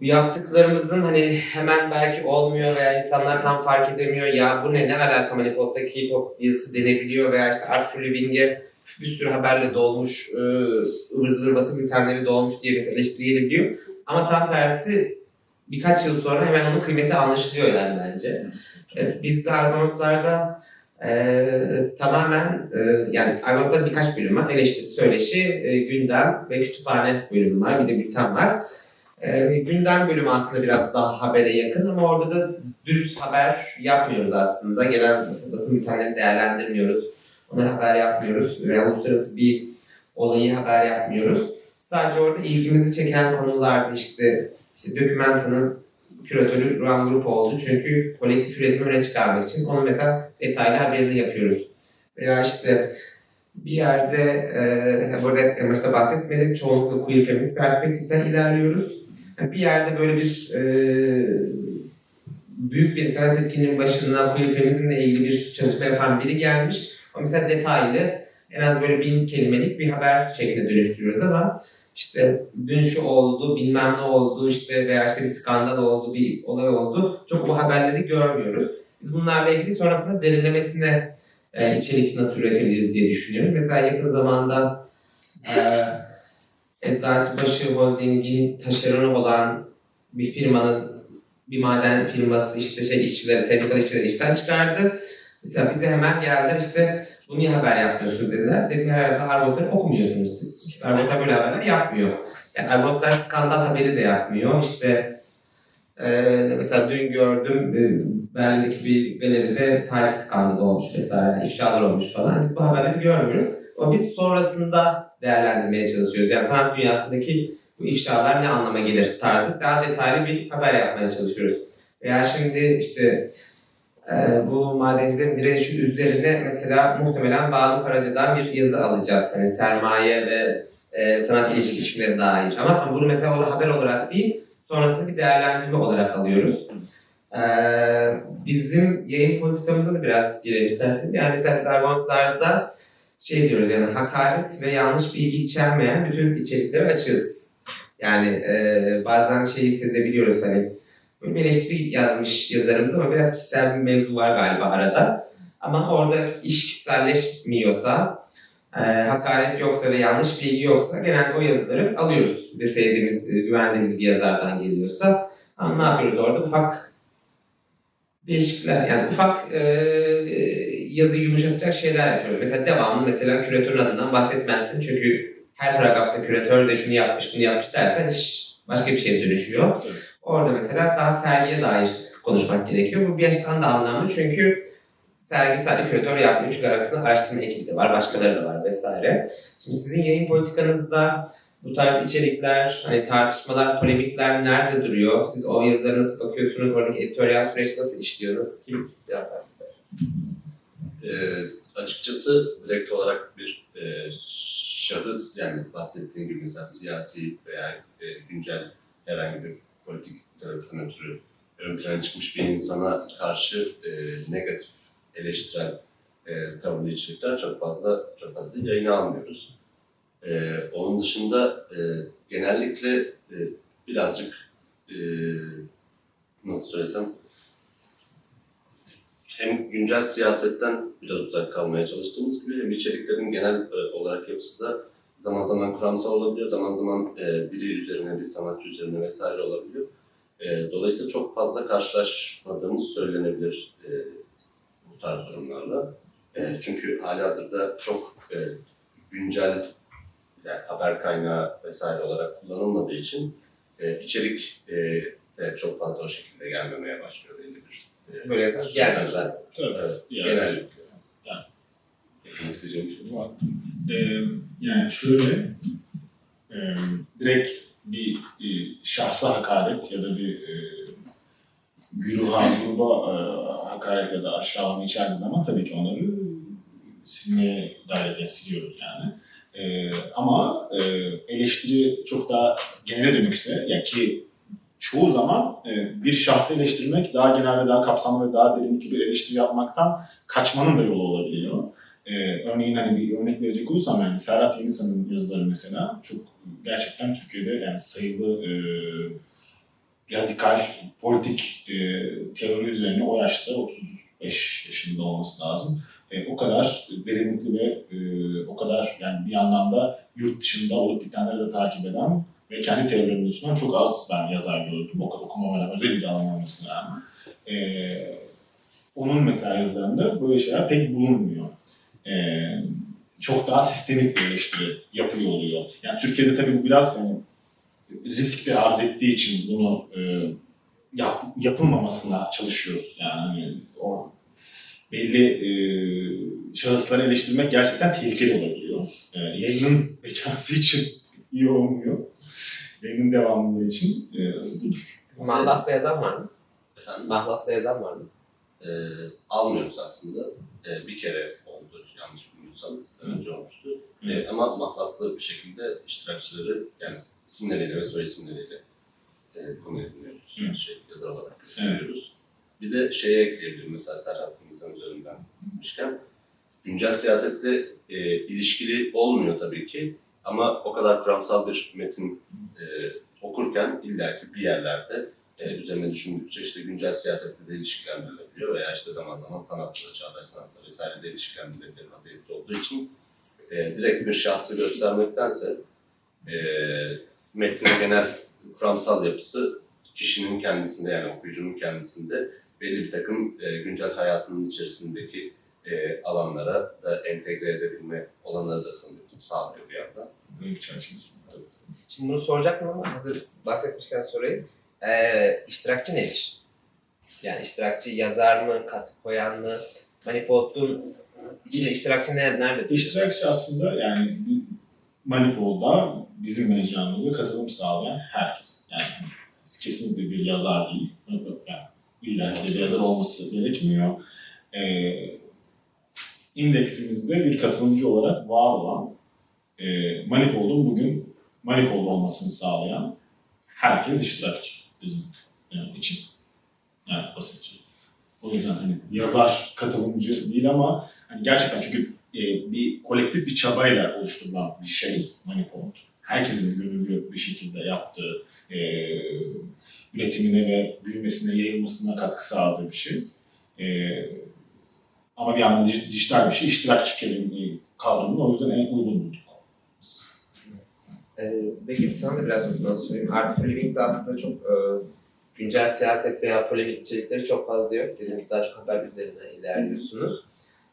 [0.01, 4.27] bu yaptıklarımızın hani hemen belki olmuyor veya insanlar tam fark edemiyor.
[4.27, 8.63] Ya bu neden alaka manifold'da K-pop yazısı denebiliyor veya işte Art for Living'e
[9.01, 13.79] bir sürü haberle dolmuş, ıı, ıvır zıvır basın bültenleri dolmuş diye mesela eleştiri gelebiliyor.
[14.07, 15.24] Ama tam tersi
[15.69, 18.47] birkaç yıl sonra hemen onun kıymeti anlaşılıyor yani bence.
[18.97, 20.61] Evet, biz de Argonautlar'da
[21.05, 22.81] e, tamamen e,
[23.11, 24.51] yani Argonaut'ta birkaç bölüm var.
[24.51, 27.83] Eleştiri, söyleşi, e, gündem ve kütüphane bölümü var.
[27.83, 28.61] Bir de bülten var.
[29.23, 32.57] E, gündem bölümü aslında biraz daha habere yakın ama orada da
[32.87, 34.85] düz haber yapmıyoruz aslında.
[34.85, 37.05] Gelen basın bültenlerini değerlendirmiyoruz.
[37.51, 38.69] Onları haber yapmıyoruz.
[38.69, 39.65] Veya uluslararası bir
[40.17, 41.51] olayı haber yapmıyoruz.
[41.79, 45.75] Sadece orada ilgimizi çeken konularda işte işte Documentary'nin
[46.25, 47.61] küratörü Ruan Grup oldu.
[47.67, 51.71] Çünkü kolektif üretimi öne çıkarmak için onun mesela detaylı haberini yapıyoruz.
[52.19, 52.93] Veya işte
[53.55, 54.23] bir yerde,
[55.19, 59.11] e, burada en başta bahsetmedim, çoğunlukla queer feminist perspektiften ilerliyoruz.
[59.41, 60.65] Yani bir yerde böyle bir e,
[62.49, 66.91] büyük bir sanat etkinliğinin başına queer feminizmle ilgili bir çalışma yapan biri gelmiş.
[67.17, 71.63] O mesela detaylı, en az böyle bin kelimelik bir haber şeklinde dönüştürüyoruz ama
[71.95, 76.69] işte dün şu oldu, bilmem ne oldu işte veya işte bir skandal oldu, bir olay
[76.69, 77.25] oldu.
[77.29, 78.71] Çok bu haberleri görmüyoruz.
[79.03, 81.17] Biz bunlarla ilgili sonrasında derinlemesine
[81.53, 83.55] e, içerik nasıl üretebiliriz diye düşünüyoruz.
[83.55, 84.89] Mesela yakın zamanda
[85.57, 85.61] e,
[86.91, 89.69] Eczacıbaşı Holding'in taşeronu olan
[90.13, 90.95] bir firmanın
[91.49, 95.01] bir maden firması işte şey işçileri, sendikal işçileri işten çıkardı.
[95.45, 98.71] Mesela bize hemen geldiler işte bunu niye haber yapmıyorsunuz dediler.
[98.71, 100.73] Dedim herhalde Arvotları okumuyorsunuz siz.
[100.73, 102.11] Çünkü Arvotlar böyle haberler yapmıyor.
[102.57, 104.65] Yani Arvotlar skandal haberi de yapmıyor.
[104.65, 105.21] İşte
[106.01, 106.11] e,
[106.57, 107.85] mesela dün gördüm e,
[108.35, 112.43] Berlin'deki bir galeride taciz skandalı olmuş mesela, ifşalar olmuş falan.
[112.45, 113.55] Biz bu haberleri görmüyoruz.
[113.79, 116.31] Ama biz sonrasında değerlendirmeye çalışıyoruz.
[116.31, 121.59] Yani sanat dünyasındaki bu ifşalar ne anlama gelir tarzı daha detaylı bir haber yapmaya çalışıyoruz.
[122.03, 123.31] Veya şimdi işte
[124.13, 129.25] e, bu madencilerin direnişi üzerine mesela muhtemelen Banu Karaca'dan bir yazı alacağız.
[129.37, 132.57] Yani sermaye ve e, sanat ilişkilerine dair.
[132.59, 136.69] Ama bunu mesela onu haber olarak değil, sonrasında bir değerlendirme olarak alıyoruz.
[137.33, 137.43] E,
[138.47, 141.15] bizim yayın politikamıza da biraz girelim isterseniz.
[141.15, 142.71] Yani mesela biz Argonautlar'da
[143.21, 147.45] şey diyoruz yani hakaret ve yanlış bilgi içermeyen bütün içerikleri açığız.
[148.01, 150.73] Yani e, bazen şeyi sezebiliyoruz hani
[151.27, 155.29] bir eleştiri yazmış yazarımız ama biraz kişisel bir mevzu var galiba arada.
[155.61, 158.25] Ama orada iş kişiselleşmiyorsa,
[158.77, 162.61] e, hakaret yoksa ve yanlış bilgi yoksa genelde o yazıları alıyoruz.
[162.61, 165.31] De sevdiğimiz, e, güvendiğimiz bir yazardan geliyorsa.
[165.59, 166.45] Ama ne yapıyoruz orada?
[166.45, 166.93] Ufak
[168.27, 169.61] değişiklikler, yani ufak e,
[170.91, 172.41] yazıyı yumuşatacak şeyler yapıyoruz.
[172.41, 177.75] Mesela devamlı mesela küratörün adından bahsetmezsin çünkü her paragrafta küratör de şunu yapmış, bunu yapmış
[177.75, 179.83] dersen iş başka bir şeye dönüşüyor.
[180.25, 181.91] Orada mesela daha sergiye dair
[182.23, 183.09] konuşmak gerekiyor.
[183.09, 184.69] Bu bir açıdan da anlamlı çünkü
[185.19, 186.53] sergi sadece küratör yapmıyor.
[186.55, 189.31] Çünkü arkasında araştırma ekibi de var, başkaları da var vesaire.
[189.65, 191.33] Şimdi sizin yayın politikanızda
[191.63, 195.27] bu tarz içerikler, hani tartışmalar, polemikler nerede duruyor?
[195.35, 196.73] Siz o yazılara nasıl bakıyorsunuz?
[196.73, 198.37] Oradaki editoryal süreç nasıl işliyor?
[198.37, 199.27] Nasıl kim ister?
[201.05, 201.09] Ee,
[201.75, 208.71] açıkçası direkt olarak bir e, şahıs yani bahsettiğim gibi mesela siyasi veya e, güncel
[209.05, 209.55] herhangi bir
[209.87, 211.21] politik sebepten ötürü
[211.59, 213.91] ön plana çıkmış bir insana karşı e,
[214.33, 214.71] negatif
[215.15, 215.81] eleştirel
[216.27, 219.59] e, tavırlı içerikler çok fazla çok fazla yayına almıyoruz.
[220.23, 221.79] E, onun dışında e,
[222.29, 222.99] genellikle
[223.31, 223.37] e,
[223.89, 224.51] birazcık
[224.91, 224.97] e,
[226.45, 227.13] nasıl söylesem
[229.25, 234.94] hem güncel siyasetten biraz uzak kalmaya çalıştığımız gibi hem içeriklerin genel e, olarak yapısı da
[235.19, 239.87] zaman zaman kuramsal olabiliyor, zaman zaman e, biri üzerine, bir sanatçı üzerine vesaire olabiliyor.
[240.41, 243.91] E, dolayısıyla çok fazla karşılaşmadığımız söylenebilir e,
[244.95, 245.95] bu tarz durumlarla.
[246.35, 248.39] E, çünkü hali hazırda çok e,
[249.11, 249.67] güncel
[250.45, 253.37] yani haber kaynağı vesaire olarak kullanılmadığı için
[253.79, 254.75] e, içerik e,
[255.39, 257.89] de çok fazla o şekilde gelmemeye başlıyor belli bir.
[258.15, 259.43] E, Böyle yazar gelmez zaten.
[259.57, 259.75] Tabii.
[259.79, 260.84] Evet, Yani, genellikle.
[262.35, 263.29] Eklemek isteyeceğim bir şey var.
[263.91, 264.25] Ee,
[264.61, 265.51] yani şöyle
[266.51, 266.59] e,
[267.21, 267.51] direkt
[267.85, 268.49] bir e,
[268.83, 270.55] şahsa hakaret ya da bir e,
[271.93, 273.15] güruha, gruba e,
[273.69, 276.11] hakaret ya da aşağılama içerdiği zaman tabii ki onları
[277.05, 279.13] silmeye gayret ediyoruz yani.
[279.55, 280.83] E, ama e,
[281.29, 284.25] eleştiri çok daha genele dönükse, yani ki
[284.79, 289.07] çoğu zaman e, bir şahsı eleştirmek daha genel ve daha kapsamlı ve daha derinlikli bir
[289.07, 291.44] eleştiri yapmaktan kaçmanın da yolu olabiliyor.
[292.07, 296.19] Ee, örneğin hani bir örnek verecek olursam yani Serhat Yenisan'ın yazıları mesela çok
[296.65, 298.51] gerçekten Türkiye'de yani sayılı e,
[300.13, 300.61] radikal
[301.01, 301.75] politik e,
[302.35, 305.83] teori üzerine o yaşta 35 yaşında olması lazım.
[306.11, 307.99] E, o kadar derinlikli ve e,
[308.47, 313.33] o kadar yani bir anlamda yurt dışında olup bitenleri de takip eden ve kendi teorilerini
[313.33, 315.03] sunan çok az ben yazar gördüm.
[315.03, 317.03] O kadar okumama özel bir alan olmasına rağmen.
[317.51, 317.55] E,
[318.97, 321.47] onun mesela yazılarında böyle şeyler pek bulunmuyor
[322.07, 322.13] e,
[323.21, 325.65] çok daha sistemik bir eleştiri yapıyor oluyor.
[325.83, 327.21] Yani Türkiye'de tabii bu biraz yani
[328.05, 330.01] risk de arz ettiği için bunu e,
[330.93, 332.99] yap, yapılmamasına çalışıyoruz.
[333.01, 334.13] Yani hani o
[334.93, 335.51] belli e,
[336.55, 338.87] şahısları eleştirmek gerçekten tehlikeli olabiliyor.
[339.15, 340.93] E, yayının bekası için
[341.33, 341.99] iyi olmuyor.
[342.83, 345.01] Yayının devamlılığı için e, budur.
[345.27, 346.31] Mahlas'ta yazan var mı?
[346.77, 348.09] Efendim, Mahlas'ta yazan var mı?
[348.65, 348.71] e,
[349.31, 350.27] almıyoruz aslında.
[350.67, 353.69] E, bir kere oldu yanlış bilmiyorsam, bizden önce olmuştu.
[354.03, 354.11] Hı.
[354.11, 356.97] E, ama mahlaslı bir şekilde iştirakçıları yani
[357.27, 358.61] isimleriyle ve soy isimleriyle
[359.35, 360.41] e, konu ediniyoruz.
[360.41, 360.57] Hı.
[360.57, 362.15] Şey, yazar olarak gösteriyoruz.
[362.61, 366.01] Bir de şeye ekleyebilirim mesela Serhat İnsan üzerinden gitmişken.
[366.65, 372.23] Güncel siyasette e, ilişkili olmuyor tabii ki ama o kadar kuramsal bir metin
[372.61, 372.65] e,
[373.23, 379.17] okurken illaki bir yerlerde e, üzerine düşündükçe işte güncel siyasette de ilişkilendirilebiliyor veya işte zaman
[379.17, 382.93] zaman sanatla, çağdaş sanatla vesaire de ilişkilendirilebilir vaziyette olduğu için
[383.51, 385.57] e, direkt bir şahsı göstermektense
[386.29, 386.35] e,
[387.35, 388.19] metnin genel
[388.59, 389.59] kuramsal yapısı
[389.95, 395.35] kişinin kendisinde yani okuyucunun kendisinde belli bir takım e, güncel hayatının içerisindeki
[395.67, 400.11] e, alanlara da entegre edebilme olanları da sanırım sağlıyor bir yandan.
[400.41, 401.15] Büyük çerçevesi.
[401.89, 404.49] Şimdi bunu soracaktım ama hazır bahsetmişken sorayım.
[404.89, 406.37] Ee, iştirakçı nedir?
[407.23, 409.57] Yani iştirakçı yazar mı, katkı koyan mı?
[410.07, 410.95] Manifold'un
[411.47, 412.41] içinde iştirakçı nerede?
[412.41, 412.75] nerede?
[412.75, 414.43] İştirakçı aslında yani bir
[415.05, 418.69] Manifold'da bizim mecramızda katılım sağlayan herkes.
[418.73, 419.11] Yani
[419.63, 420.93] kesinlikle bir yazar değil.
[421.49, 421.63] Yani
[422.03, 424.05] illa bir yazar olması gerekmiyor.
[424.53, 425.25] Ee,
[426.35, 428.91] indeksimizde bir katılımcı olarak var olan
[429.59, 429.67] e,
[430.07, 432.97] Manifold'un bugün Manifold olmasını sağlayan
[433.47, 435.05] herkes iştirakçı bizim
[435.51, 435.99] yani için.
[436.87, 437.57] Yani basitçe.
[438.23, 443.99] O yüzden hani yazar katılımcı değil ama hani gerçekten çünkü e, bir kolektif bir çabayla
[443.99, 445.77] oluşturulan bir şey Manifold.
[446.03, 448.59] Herkesin gönüllü bir şekilde yaptığı, e,
[449.95, 453.03] üretimine ve büyümesine, yayılmasına katkı sağladığı bir şey.
[453.61, 453.67] E,
[455.17, 459.24] ama bir yandan dij- dijital bir şey, iştirakçı kelime kavramını o yüzden en uygun bulduk.
[461.19, 463.13] Ee, peki sana da biraz o zaman sorayım.
[463.13, 464.55] Artful Living'de aslında çok e,
[465.35, 467.99] güncel siyaset veya polemik içerikleri çok fazla yok.
[467.99, 470.25] Dediğim daha çok haber üzerinden ilerliyorsunuz.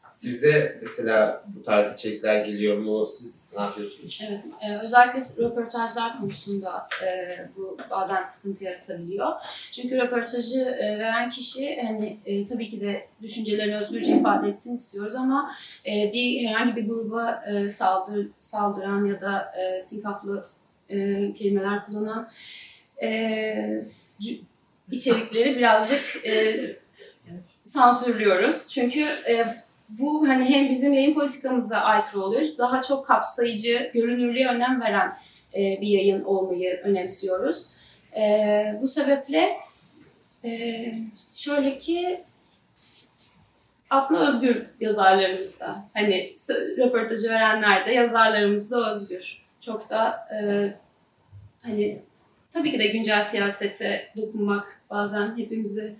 [0.04, 3.06] Size mesela bu tarz içerikler geliyor mu?
[3.06, 4.20] Siz ne yapıyorsunuz?
[4.28, 9.32] Evet, e, özellikle röportajlar konusunda e, bu bazen sıkıntı yaratabiliyor.
[9.72, 15.14] Çünkü röportajı e, veren kişi hani e, tabii ki de düşüncelerini özgürce ifade etsin istiyoruz
[15.14, 15.52] ama
[15.86, 20.44] e, bir herhangi bir gruba e, saldır, saldıran ya da e, sinkaflı
[20.88, 20.96] e,
[21.32, 22.28] kelimeler kullanan
[23.02, 23.84] e,
[24.20, 24.40] c-
[24.90, 26.56] içerikleri birazcık e,
[27.64, 28.68] sansürlüyoruz.
[28.68, 29.46] Çünkü e,
[29.98, 32.42] bu hani hem bizim yayın politikamıza aykırı oluyor.
[32.58, 35.12] Daha çok kapsayıcı, görünürlüğe önem veren
[35.54, 37.74] e, bir yayın olmayı önemsiyoruz.
[38.16, 39.56] E, bu sebeple
[40.44, 40.84] e,
[41.32, 42.20] şöyle ki
[43.90, 45.84] aslında özgür yazarlarımız da.
[45.94, 46.34] Hani
[46.78, 49.42] röportajı verenler de yazarlarımız da özgür.
[49.60, 50.38] Çok da e,
[51.62, 51.98] hani
[52.50, 55.94] tabii ki de güncel siyasete dokunmak bazen hepimizi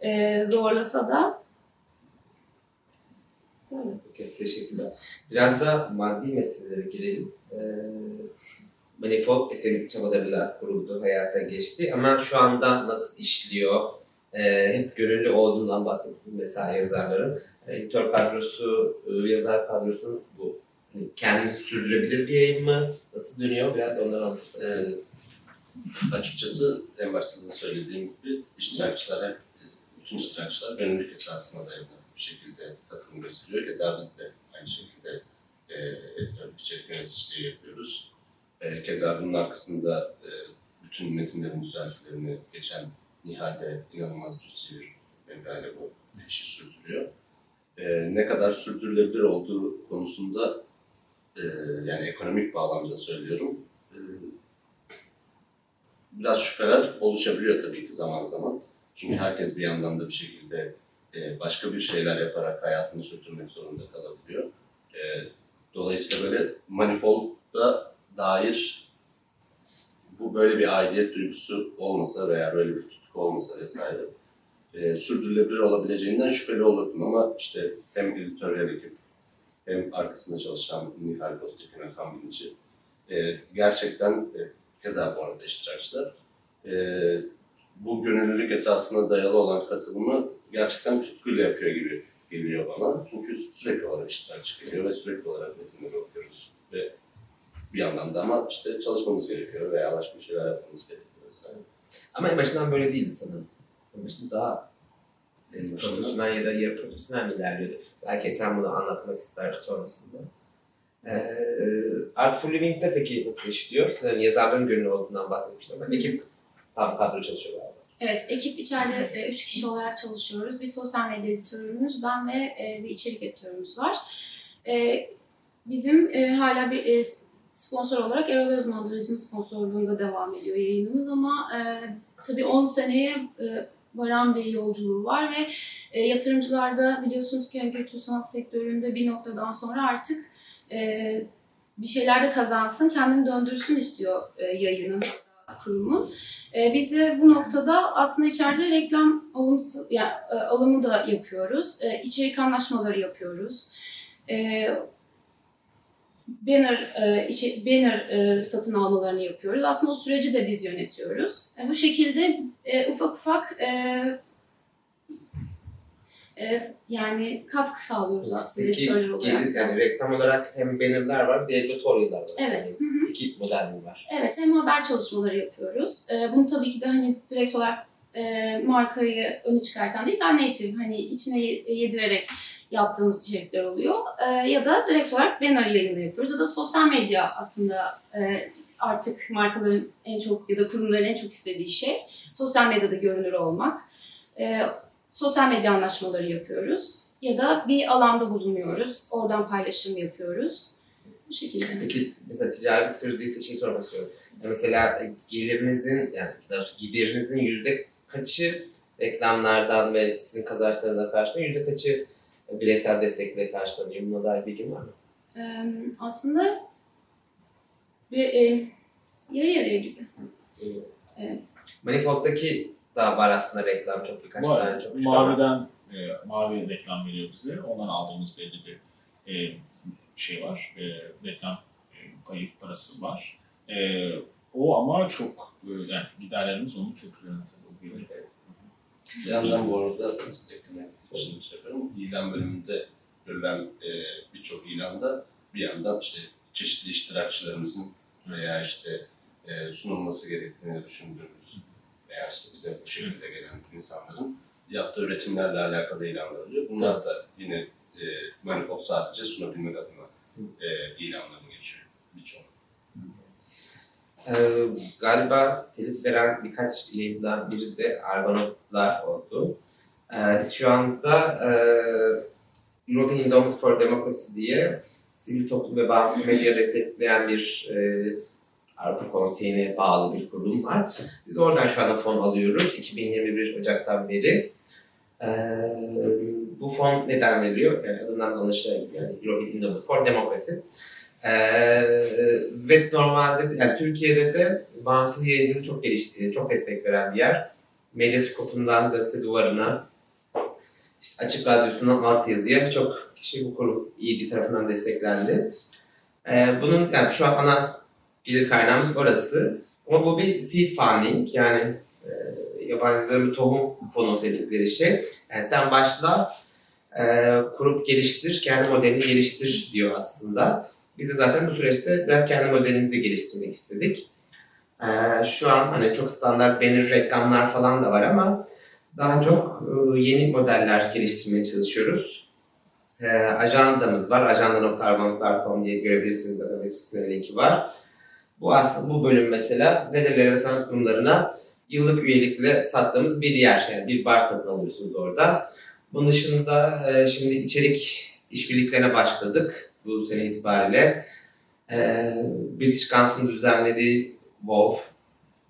[0.00, 1.42] e, zorlasa da
[4.16, 4.92] Peki, teşekkürler.
[5.30, 7.32] Biraz da maddi meselelere girelim.
[7.52, 7.56] Ee,
[8.98, 11.90] Manifold eserik çabalarıyla kuruldu, hayata geçti.
[11.94, 13.90] Ama şu anda nasıl işliyor?
[14.32, 17.42] Ee, hep gönüllü olduğundan bahsettin mesela yazarların.
[17.68, 20.58] Editör kadrosu, e, yazar kadrosu bu
[20.92, 22.94] hani kendini sürdürebilir bir yayın mı?
[23.14, 23.74] Nasıl dönüyor?
[23.74, 24.88] Biraz da ondan anlatırsanız.
[24.88, 29.38] Ee, açıkçası en başta da söylediğim gibi iştirakçılar hep,
[30.00, 33.66] bütün iştirakçılar gönüllülük esasına dayalı bir şekilde katılım gösteriyor.
[33.66, 35.22] Keza biz de aynı şekilde
[35.68, 35.78] e,
[36.22, 38.12] editörlük içerik yöneticiliği yapıyoruz.
[38.60, 40.30] E, keza bunun arkasında e,
[40.84, 42.86] bütün metinlerin düzeltilerini geçen
[43.24, 44.96] Nihal de inanılmaz cüzi bir
[45.28, 45.90] meblağla bu
[46.28, 47.08] işi sürdürüyor.
[47.78, 50.64] E, ne kadar sürdürülebilir olduğu konusunda
[51.36, 51.42] e,
[51.84, 53.60] yani ekonomik bağlamda söylüyorum.
[53.92, 53.98] E,
[56.12, 58.60] biraz şüpheler oluşabiliyor tabii ki zaman zaman.
[58.94, 60.74] Çünkü herkes bir yandan da bir şekilde
[61.14, 64.44] e, başka bir şeyler yaparak hayatını sürdürmek zorunda kalabiliyor.
[64.94, 65.00] E,
[65.74, 68.90] dolayısıyla böyle manifold'a dair
[70.18, 74.00] bu böyle bir aidiyet duygusu olmasa veya böyle bir tutku olmasa vesaire
[74.74, 78.92] e, sürdürülebilir olabileceğinden şüpheli olurdum ama işte hem editoryal ekip
[79.64, 82.52] hem arkasında çalışan Nihal Boztekin Hakan Bilici
[83.10, 84.40] e, gerçekten e,
[84.82, 86.14] keza bu arada iştirakçılar
[86.64, 86.72] e,
[87.76, 93.06] bu gönüllülük esasına dayalı olan katılımı gerçekten tutkuyla yapıyor gibi geliyor bana.
[93.10, 96.52] Çünkü sürekli olarak iştirakçı geliyor ve sürekli olarak metinleri okuyoruz.
[96.72, 96.94] Ve
[97.74, 101.58] bir yandan da ama işte çalışmamız gerekiyor veya başka bir şeyler yapmamız gerekiyor vesaire.
[102.14, 103.46] Ama en başından böyle değildi sanırım.
[103.98, 104.70] En başında daha
[105.54, 107.82] En başında profesyonel ya da yarı profesyonel mi ilerliyordu?
[108.06, 110.22] Belki sen bunu anlatmak ister sonrasında.
[111.06, 111.20] Ee,
[112.16, 113.90] Artful Living'de peki nasıl işliyor?
[113.90, 116.24] Sizin yazarların gönüllü olduğundan bahsetmiştim ama ekip
[116.74, 117.62] tam kadro çalışıyor.
[118.00, 120.60] Evet, ekip içeride e, üç kişi olarak çalışıyoruz.
[120.60, 123.96] Bir sosyal medya editörümüz, ben ve e, bir içerik editörümüz var.
[124.66, 125.06] E,
[125.66, 127.06] bizim hala bir
[127.52, 131.48] sponsor olarak Erol Özmandırıcı'nın sponsorluğunda devam ediyor yayınımız ama
[132.24, 133.16] tabii 10 seneye
[133.94, 135.50] varan bir yolculuğu var ve
[135.92, 140.18] e, yatırımcılar da biliyorsunuz ki yani kültür sanat sektöründe bir noktadan sonra artık
[141.78, 145.02] bir şeyler de kazansın, kendini döndürsün istiyor yayının
[145.64, 146.08] kurumu.
[146.54, 151.76] E, biz de bu noktada aslında içeride reklam alımsı, yani, e, alımı da yapıyoruz.
[151.80, 153.72] E, içerik anlaşmaları yapıyoruz.
[154.30, 154.68] E,
[156.28, 159.64] banner e, içe, banner e, satın almalarını yapıyoruz.
[159.64, 161.44] Aslında o süreci de biz yönetiyoruz.
[161.64, 164.20] E, bu şekilde e, ufak ufak e,
[166.40, 169.42] e, yani katkı sağlıyoruz aslında Peki editörler olarak.
[169.42, 172.30] gelir, yani reklam olarak hem bannerlar var bir de editorial'lar var.
[172.38, 172.76] Evet.
[172.78, 173.06] sanırım.
[173.10, 174.06] İki model mi var?
[174.20, 175.98] Evet, hem haber çalışmaları yapıyoruz.
[176.10, 177.78] Ee, bunu tabii ki de hani direkt olarak
[178.14, 182.28] e, markayı öne çıkartan değil, daha native, hani içine ye- yedirerek
[182.70, 183.94] yaptığımız içerikler oluyor.
[184.46, 186.32] Ya da direkt olarak banner yayını yapıyoruz.
[186.32, 191.30] Ya da sosyal medya aslında e, artık markaların en çok ya da kurumların en çok
[191.32, 191.96] istediği şey.
[192.34, 193.80] Sosyal medyada görünür olmak.
[195.10, 196.98] Sosyal medya anlaşmaları yapıyoruz.
[197.22, 199.04] Ya da bir alanda bulunuyoruz.
[199.10, 200.70] Oradan paylaşım yapıyoruz.
[201.28, 201.66] Bu şekilde.
[201.80, 204.10] Peki mesela ticari sır değilse şey sormak istiyorum.
[204.44, 208.68] Mesela gelirinizin yani daha giderinizin yüzde kaçı
[209.00, 212.06] reklamlardan ve sizin kazançlarından karşılanıyor, yüzde kaçı
[212.60, 214.06] bireysel destekle karşılanıyor?
[214.06, 214.92] Buna dair bilgin var mı?
[215.36, 215.64] Ee,
[216.00, 216.60] aslında
[218.12, 218.68] bir, e,
[219.32, 220.00] yarı yarıya gibi.
[221.18, 221.48] Evet.
[221.82, 224.66] Manifold'daki da var aslında reklam çok birkaç Var.
[224.66, 225.06] tane çok küçük.
[225.06, 227.60] Maviden e, mavi reklam veriyor bize.
[227.60, 228.80] Ondan aldığımız belli bir
[229.34, 229.58] e,
[230.16, 230.74] şey var.
[230.76, 230.82] E,
[231.24, 231.58] reklam
[231.92, 231.96] e,
[232.28, 233.38] kayıp parası var.
[233.68, 233.76] E,
[234.54, 237.92] o ama çok e, yani giderlerimiz onun çok üzerinde tabii.
[237.92, 238.08] oluyor.
[239.26, 240.18] Bir yandan bu arada
[241.14, 241.92] şey yapıyorum.
[241.98, 242.88] İlan bölümünde
[243.26, 243.90] görülen e,
[244.34, 245.24] birçok ilanda
[245.54, 246.22] bir yandan işte
[246.52, 247.92] çeşitli iştirakçılarımızın
[248.28, 249.06] veya işte
[249.44, 251.56] e, sunulması gerektiğini düşündüğümüz
[252.10, 254.38] veya işte bize bu şekilde gelen insanların
[254.70, 256.68] yaptığı üretimlerle alakalı ilanlar oluyor.
[256.68, 257.56] Bunlar da yine
[257.94, 258.04] e,
[258.42, 260.06] Manifold sadece sunabilmek adına
[260.60, 262.42] e, ilanlarını geçiyor birçok.
[264.28, 264.66] Ee,
[265.00, 269.58] galiba telif veren birkaç yayından biri de Argonautlar oldu.
[270.12, 271.50] Ee, biz şu anda e,
[272.92, 277.76] European Endowment for Democracy diye sivil toplum ve bağımsız medya destekleyen bir e,
[278.80, 280.92] Avrupa Konseyi'ne bağlı bir kurum var.
[281.26, 284.52] Biz oradan şu anda fon alıyoruz 2021 Ocak'tan beri.
[285.22, 285.28] Ee,
[286.60, 287.84] bu fon neden veriliyor?
[287.84, 290.52] Yani adından anlaşılan gibi yani European Endowment for Democracy.
[291.24, 291.30] Ee,
[292.54, 297.50] ve normalde yani Türkiye'de de bağımsız yayıncılığı çok gelişti, çok destek veren bir yer.
[297.94, 299.88] Medyaskopundan gazete duvarına,
[301.02, 305.54] işte açık radyosundan alt yazıya birçok kişi bu kurum iyi bir tarafından desteklendi.
[306.30, 307.79] Ee, bunun yani şu an ana
[308.24, 309.62] gelir kaynağımız orası.
[309.88, 312.10] Ama bu bir seed funding yani e,
[312.66, 315.04] yabancıların tohum fonu dedikleri şey.
[315.32, 316.32] Yani sen başla
[316.98, 317.02] e,
[317.56, 320.70] kurup geliştir, kendi modelini geliştir diyor aslında.
[320.98, 324.10] Biz de zaten bu süreçte biraz kendi modelimizi de geliştirmek istedik.
[324.82, 328.46] E, şu an hani çok standart banner reklamlar falan da var ama
[328.96, 329.62] daha çok
[329.96, 332.30] e, yeni modeller geliştirmeye çalışıyoruz.
[333.00, 334.26] E, ajandamız var.
[334.26, 337.70] Ajanda.argon.com diye görebilirsiniz zaten web sitesinde linki var.
[338.40, 341.36] Bu aslında bu bölüm mesela galerilere ve sanat kurumlarına
[341.68, 343.70] yıllık üyelikle sattığımız bir yer.
[343.72, 345.50] Yani bir bar satın alıyorsunuz orada.
[345.92, 351.04] Bunun dışında e, şimdi içerik işbirliklerine başladık bu sene itibariyle.
[351.72, 351.76] E,
[352.60, 354.82] British Council'ın düzenlediği WoW,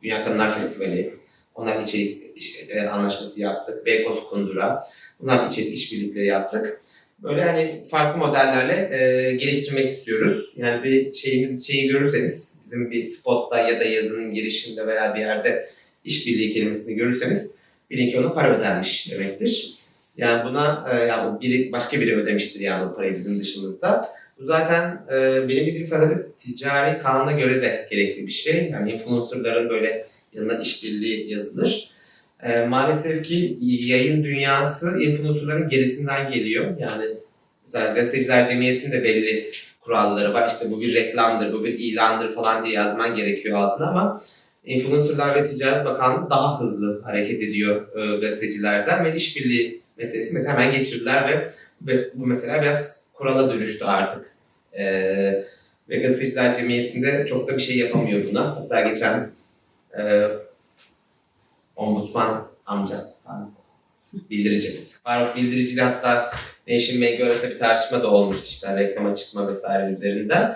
[0.03, 1.15] Dünya Kadınlar Festivali,
[1.55, 2.23] onlar içerik
[2.69, 3.87] e, anlaşması yaptık.
[3.87, 4.85] Beykoz Kundura,
[5.21, 6.81] bunlar içerik işbirlikleri yaptık.
[7.23, 10.53] Böyle hani farklı modellerle e, geliştirmek istiyoruz.
[10.57, 15.67] Yani bir şeyimiz şeyi görürseniz bizim bir spotta ya da yazının girişinde veya bir yerde
[16.05, 17.57] işbirliği kelimesini görürseniz
[17.91, 19.75] bilin ki ona para ödenmiş demektir.
[20.17, 24.09] Yani buna e, yani biri başka biri ödemiştir yani o parayı bizim dışımızda.
[24.39, 28.71] Bu zaten e, benim bildiğim kadarıyla ticari kanuna göre de gerekli bir şey.
[28.71, 31.91] Yani influencerların böyle yanına işbirliği yazılır.
[32.43, 36.79] E, maalesef ki yayın dünyası influencerların gerisinden geliyor.
[36.79, 37.05] Yani
[37.67, 39.51] mesela gazeteciler cemiyetinin de belli
[39.81, 40.49] kuralları var.
[40.49, 44.21] İşte bu bir reklamdır, bu bir ilandır falan diye yazman gerekiyor altına ama
[44.65, 50.79] Influencerlar ve Ticaret Bakanlığı daha hızlı hareket ediyor e, gazetecilerden ve işbirliği meselesi mesela hemen
[50.79, 51.51] geçirdiler
[51.83, 54.27] ve bu mesela biraz kurala dönüştü artık.
[54.79, 54.85] E,
[55.89, 58.57] ve gazeteciler cemiyetinde çok da bir şey yapamıyor buna.
[58.57, 59.31] Hatta geçen
[59.99, 60.29] e,
[61.81, 62.97] ombudsman amca
[64.31, 64.73] bildirici.
[65.05, 66.33] Faruk Bildirici hatta
[66.69, 70.55] Nation Maker arasında bir tartışma da olmuştu işte reklama çıkma vesaire üzerinden.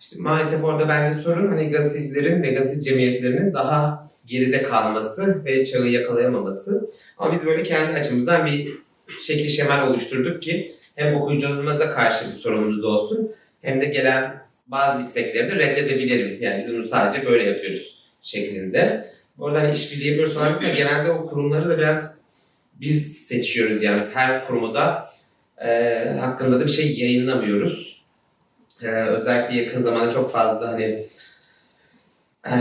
[0.00, 5.86] İşte maalesef orada bence sorun hani gazetecilerin ve gazete cemiyetlerinin daha geride kalması ve çağı
[5.86, 6.90] yakalayamaması.
[7.18, 8.78] Ama biz böyle kendi açımızdan bir
[9.20, 15.50] şekil şemal oluşturduk ki hem okuyucularımıza karşı bir sorunumuz olsun hem de gelen bazı istekleri
[15.50, 16.42] de reddedebilirim.
[16.42, 19.06] Yani biz bunu sadece böyle yapıyoruz şeklinde.
[19.38, 22.24] Oradan hani işbirliği yapıyoruz falan ama genelde o kurumları da biraz
[22.74, 25.10] biz seçiyoruz yani her kurumu da
[25.64, 25.68] e,
[26.20, 27.94] hakkında da bir şey yayınlamıyoruz
[28.82, 31.06] ee, özellikle yakın zamanda çok fazla hani
[32.46, 32.54] e,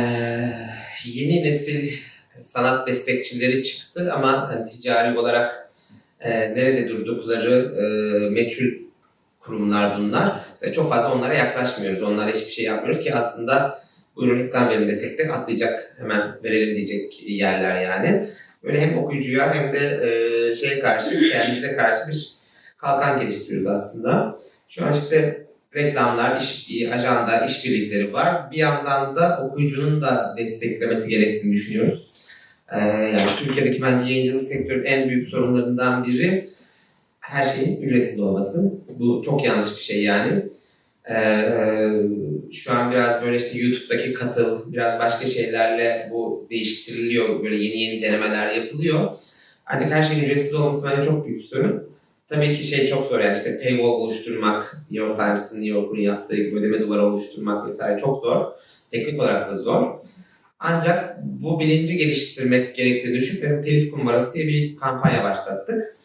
[1.06, 1.94] yeni nesil
[2.42, 5.72] sanat destekçileri çıktı ama hani ticari olarak
[6.20, 7.84] e, nerede durdukları e,
[8.30, 8.84] meçhul
[9.40, 10.40] kurumlar bunlar.
[10.50, 12.02] Mesela çok fazla onlara yaklaşmıyoruz.
[12.02, 13.83] Onlara hiçbir şey yapmıyoruz ki aslında
[14.15, 18.28] buyurun verin desek de atlayacak hemen verelim diyecek yerler yani.
[18.63, 22.34] Böyle hem okuyucuya hem de e, şeye karşı kendimize karşı bir
[22.78, 24.38] kalkan geliştiriyoruz aslında.
[24.69, 25.45] Şu an işte
[25.76, 28.52] reklamlar, iş, ajanda, işbirlikleri var.
[28.52, 32.12] Bir yandan da okuyucunun da desteklemesi gerektiğini düşünüyoruz.
[32.71, 36.49] Ee, yani Türkiye'deki bence yayıncılık sektörünün en büyük sorunlarından biri
[37.19, 38.73] her şeyin ücretsiz olması.
[38.99, 40.43] Bu çok yanlış bir şey yani.
[41.10, 41.89] Ee,
[42.52, 47.44] şu an biraz böyle işte YouTube'daki katıl, biraz başka şeylerle bu değiştiriliyor.
[47.44, 49.10] Böyle yeni yeni denemeler yapılıyor.
[49.66, 51.94] Ancak her şeyin ücretsiz olması bence çok büyük sorun.
[52.28, 56.36] Tabii ki şey çok zor yani işte paywall oluşturmak, New York Times'ın New York'un yaptığı
[56.36, 58.46] gibi ödeme duvarı oluşturmak vesaire çok zor.
[58.92, 59.88] Teknik olarak da zor.
[60.60, 65.98] Ancak bu bilinci geliştirmek gerektiğini düşünüp mesela telif kumbarası diye bir kampanya başlattık.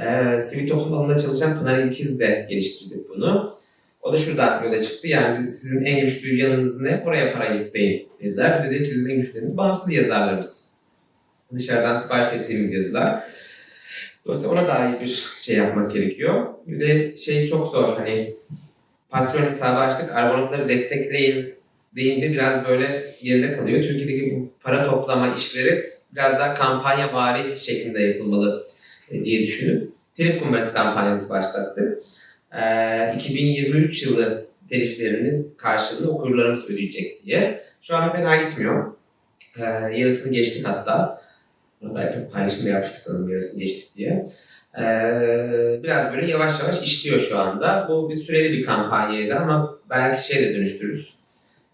[0.00, 3.59] Ee, sivil toplum alanında çalışan Pınar İlkiz de geliştirdik bunu.
[4.02, 5.08] O da şuradan yola çıktı.
[5.08, 7.02] Yani biz, sizin en güçlü yanınız ne?
[7.06, 8.58] Oraya para isteyin dediler.
[8.58, 10.74] Biz de dedik ki bizim en güçlü bağımsız yazarlarımız.
[11.54, 13.22] Dışarıdan sipariş ettiğimiz yazılar.
[14.26, 16.46] Dolayısıyla ona iyi bir şey yapmak gerekiyor.
[16.66, 18.34] Bir de şey çok zor hani
[19.08, 21.54] patron hesabı açtık, argonotları destekleyin
[21.96, 23.82] deyince biraz böyle yerinde kalıyor.
[23.82, 28.66] Türkiye'deki para toplama işleri biraz daha kampanya vari şeklinde yapılmalı
[29.10, 31.98] e, diye düşünüp telif kumbarası kampanyası başlattık.
[32.54, 37.60] Ee, 2023 yılı teliflerinin karşılığını okurlarımız ödeyecek diye.
[37.82, 38.92] Şu an fena gitmiyor.
[39.58, 39.62] Ee,
[39.98, 41.22] yarısını geçtik hatta.
[41.82, 44.26] Burada paylaşım da yapmıştık sanırım yarısını geçtik diye.
[44.78, 47.86] Ee, biraz böyle yavaş yavaş işliyor şu anda.
[47.88, 51.14] Bu bir süreli bir kampanyaydı ama belki şey dönüştürürüz.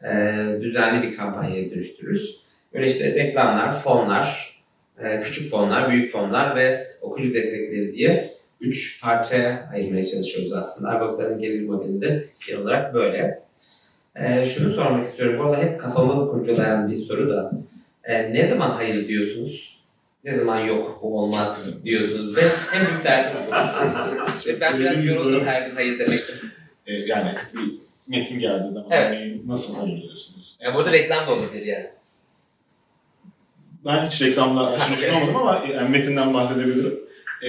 [0.04, 2.46] Ee, düzenli bir kampanyaya dönüştürürüz.
[2.74, 4.60] Böyle işte reklamlar, fonlar,
[4.98, 10.90] e, küçük fonlar, büyük fonlar ve okuyucu destekleri diye üç parçaya ayırmaya çalışıyoruz aslında.
[10.90, 13.42] Arbokların gelir modelinde genel olarak böyle.
[14.16, 15.38] E, şunu sormak istiyorum.
[15.38, 17.52] Bu arada hep kafamı kurcalayan bir soru da.
[18.04, 19.76] E, ne zaman hayır diyorsunuz?
[20.24, 22.40] Ne zaman yok bu olmaz diyorsunuz ve
[22.74, 23.52] en büyük derdim bu.
[24.48, 26.36] Ve ben biraz yoruldum her gün hayır demekten.
[26.86, 27.72] E, yani bir
[28.08, 29.10] metin geldiği zaman Evet.
[29.10, 30.58] örneğin nasıl hayır diyorsunuz?
[30.64, 31.90] Ya burada reklam da olabilir yani.
[33.84, 37.00] Ben hiç reklamla aşırı olmadım ama e, yani metinden bahsedebilirim.
[37.42, 37.48] E,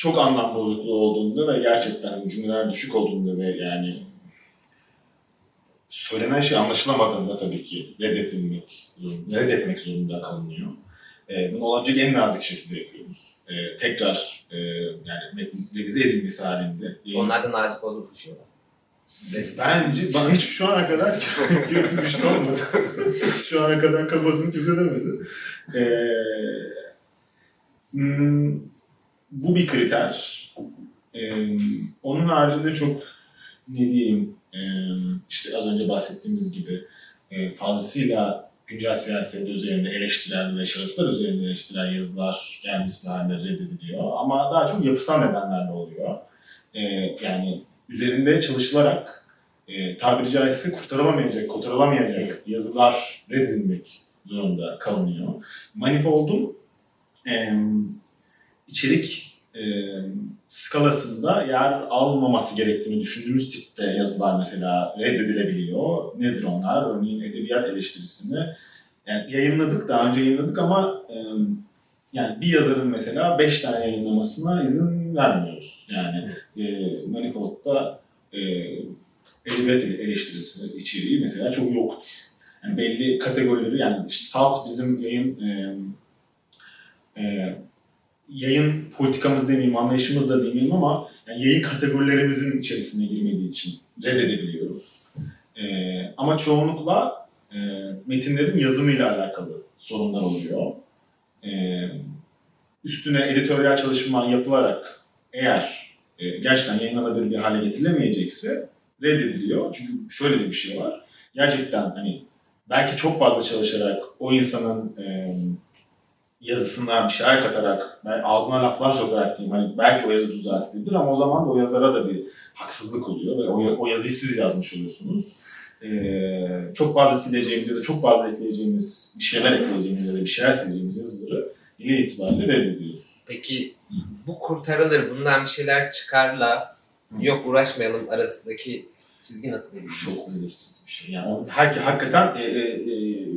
[0.00, 4.02] çok anlam bozukluğu olduğunda ve gerçekten cümleler düşük olduğunda ve yani
[5.88, 10.68] söylenen şey anlaşılamadığında tabii ki reddedilmek zorunda, reddetmek zorunda kalınıyor.
[11.30, 13.36] E, bunu olabilecek en nazik şekilde yapıyoruz.
[13.48, 14.58] E, tekrar e,
[15.04, 16.96] yani metin revize edilmesi halinde.
[17.14, 18.46] Onlar da nazik olduğunu düşünüyorlar.
[19.58, 21.20] Bence bana hiç şu ana kadar
[21.70, 22.60] kötü bir şey olmadı.
[23.44, 25.26] şu ana kadar kafasını kimse demedi.
[25.74, 25.80] Ee,
[27.92, 28.60] hmm,
[29.30, 30.46] bu bir kriter.
[31.14, 31.58] Ee,
[32.02, 33.02] onun haricinde çok
[33.68, 34.58] ne diyeyim ee,
[35.30, 36.84] işte az önce bahsettiğimiz gibi
[37.30, 44.12] e, fazlasıyla güncel siyaset üzerinde eleştiren ve şahıslar üzerinde eleştiren yazılar gelmesi halinde reddediliyor.
[44.16, 46.18] Ama daha çok yapısal nedenlerle oluyor.
[46.74, 46.80] Ee,
[47.22, 49.26] yani üzerinde çalışılarak
[49.68, 55.44] e, tabiri caizse kurtarılamayacak, kurtarılamayacak yazılar reddedilmek zorunda kalınıyor.
[55.74, 56.56] Manifold'un
[57.26, 57.52] e,
[58.70, 59.62] içerik e,
[60.48, 66.20] skalasında yer almaması gerektiğini düşündüğümüz tipte yazılar mesela reddedilebiliyor.
[66.20, 66.90] Nedir onlar?
[66.90, 68.38] Örneğin edebiyat eleştirisini
[69.06, 71.16] yani yayınladık, daha önce yayınladık ama e,
[72.12, 75.88] yani bir yazarın mesela beş tane yayınlamasına izin vermiyoruz.
[75.90, 78.00] Yani e, Manifold'da
[78.32, 78.40] e,
[79.46, 82.08] edebiyat eleştirisi içeriği mesela çok yoktur.
[82.64, 85.76] Yani belli kategorileri yani Salt bizim yayın e,
[87.20, 87.54] e,
[88.30, 93.72] yayın politikamız demeyeyim, anlayışımız da demeyeyim ama yani yayın kategorilerimizin içerisine girmediği için
[94.04, 95.14] reddedebiliyoruz.
[95.56, 95.62] E,
[96.16, 97.58] ama çoğunlukla e,
[98.06, 100.72] metinlerin yazımıyla alakalı sorunlar oluyor.
[101.44, 101.50] E,
[102.84, 108.68] üstüne editoryal çalışma yapılarak eğer e, gerçekten yayınlanabilir bir hale getirilemeyecekse
[109.02, 109.74] reddediliyor.
[109.74, 111.04] Çünkü şöyle bir şey var.
[111.34, 112.24] Gerçekten hani
[112.70, 115.34] belki çok fazla çalışarak o insanın e,
[116.40, 121.12] yazısına bir şeyler katarak, ben ağzına laflar sokarak diyeyim hani belki o yazı düzeltilebilir ama
[121.12, 122.22] o zaman da o yazara da bir
[122.54, 125.36] haksızlık oluyor ve o, o yazıyı siz yazmış oluyorsunuz.
[125.82, 130.26] E, çok fazla sileceğimiz ya da çok fazla ekleyeceğimiz, bir şeyler ekleyeceğimiz ya da bir
[130.26, 133.24] şeyler sileceğimiz yazıları yine itibariyle reddediyoruz.
[133.26, 133.74] Peki
[134.26, 136.76] bu kurtarılır, bundan bir şeyler çıkarla
[137.20, 138.88] yok uğraşmayalım arasındaki
[139.22, 141.14] çizgi nasıl bir çok belirsiz bir şey.
[141.14, 143.28] Yani o, her, hakikaten e, e, e,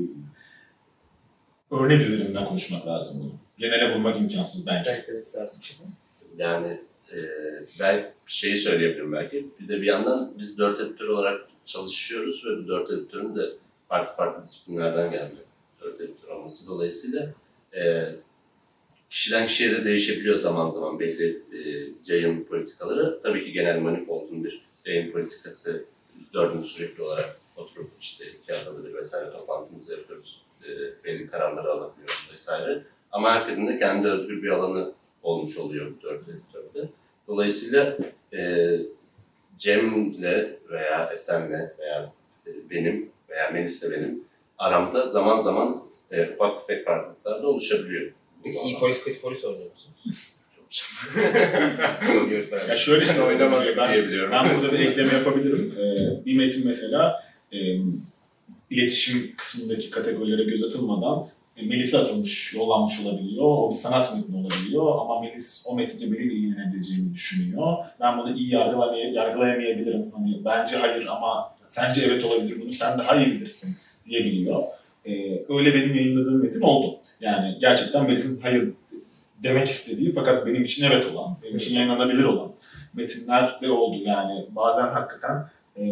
[1.80, 3.32] örnek üzerinden konuşmak lazım bunu.
[3.58, 4.84] Genele vurmak imkansız bence.
[4.84, 5.28] Sen eklemek?
[6.38, 7.18] Yani e,
[7.80, 9.48] ben şeyi söyleyebilirim belki.
[9.60, 13.50] Bir de bir yandan biz dört editör olarak çalışıyoruz ve bu dört editörün de
[13.90, 15.36] farklı farklı disiplinlerden geldi.
[15.82, 17.34] Dört editör olması dolayısıyla
[17.76, 18.10] e,
[19.10, 23.20] kişiden kişiye de değişebiliyor zaman zaman belli e, yayın politikaları.
[23.24, 25.86] Tabii ki genel manifoldun bir yayın politikası
[26.34, 30.42] dördümüz sürekli olarak oturup işte iki haftada bir vesaire toplantımızı yapıyoruz.
[30.68, 32.82] E, belli kararları alabiliyoruz vesaire.
[33.12, 34.94] Ama herkesin de kendi özgür bir alanı
[35.24, 36.90] olmuş oluyor bu dört editörde.
[37.28, 37.98] Dolayısıyla
[38.34, 38.70] e,
[39.58, 42.14] Cem'le veya Esen'le veya
[42.48, 44.24] e, benim veya Melis'le benim
[44.58, 48.12] aramda zaman zaman e, ufak tefek farklılıklar da oluşabiliyor.
[48.44, 50.34] Peki iyi polis kötü polis oynuyor musunuz?
[52.70, 54.32] Ya şöyle Ben oynamadık ben, diyebiliyorum.
[54.32, 55.74] ben burada bir ekleme yapabilirim.
[55.78, 57.58] Ee, bir metin mesela e,
[58.74, 63.46] iletişim kısmındaki kategorilere göz atılmadan e, Melis'e atılmış, yollanmış olabiliyor.
[63.46, 67.78] O bir sanat metni olabiliyor ama Melis o metinle benim ilgilenebileceğimi düşünüyor.
[68.00, 70.12] Ben bunu iyi yargılamay yargılayamayabilirim.
[70.16, 72.62] Hani bence hayır ama sence evet olabilir.
[72.62, 74.64] Bunu sen daha iyi bilirsin diyebiliyor.
[75.06, 75.12] Ee,
[75.50, 77.00] öyle benim yayınladığım metin oldu.
[77.22, 78.74] Yani gerçekten Melis'in hayır
[79.44, 82.52] demek istediği fakat benim için evet olan, benim için yayınlanabilir olan
[82.94, 83.98] metinler de oldu.
[84.04, 85.84] Yani bazen hakikaten e,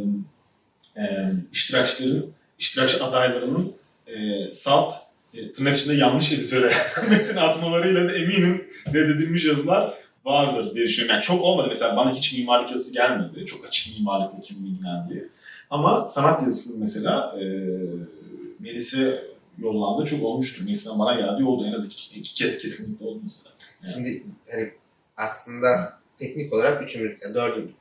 [0.97, 3.73] e, iştirakçıların, iştirakçı adaylarının
[4.07, 4.13] e,
[4.53, 4.93] salt,
[5.33, 6.73] e, tırnak içinde yanlış editöre
[7.09, 9.93] metin atmalarıyla da eminim reddedilmiş yazılar
[10.25, 11.13] vardır diye düşünüyorum.
[11.15, 11.67] Yani çok olmadı.
[11.69, 13.45] Mesela bana hiç mimarlık yazısı gelmedi.
[13.45, 15.27] Çok açık mimarlıkla kim ilgilendiği.
[15.69, 17.43] Ama sanat yazısının mesela e,
[18.59, 19.23] Melis'e
[19.57, 20.65] yollandı çok olmuştur.
[20.65, 21.65] Melis'ten bana geldiği oldu.
[21.67, 23.55] En az iki, iki kez kesinlikle oldu mesela.
[23.83, 23.93] Yani.
[23.93, 24.71] Şimdi hani
[25.17, 27.71] aslında teknik olarak üçümüz, yani dördümüz,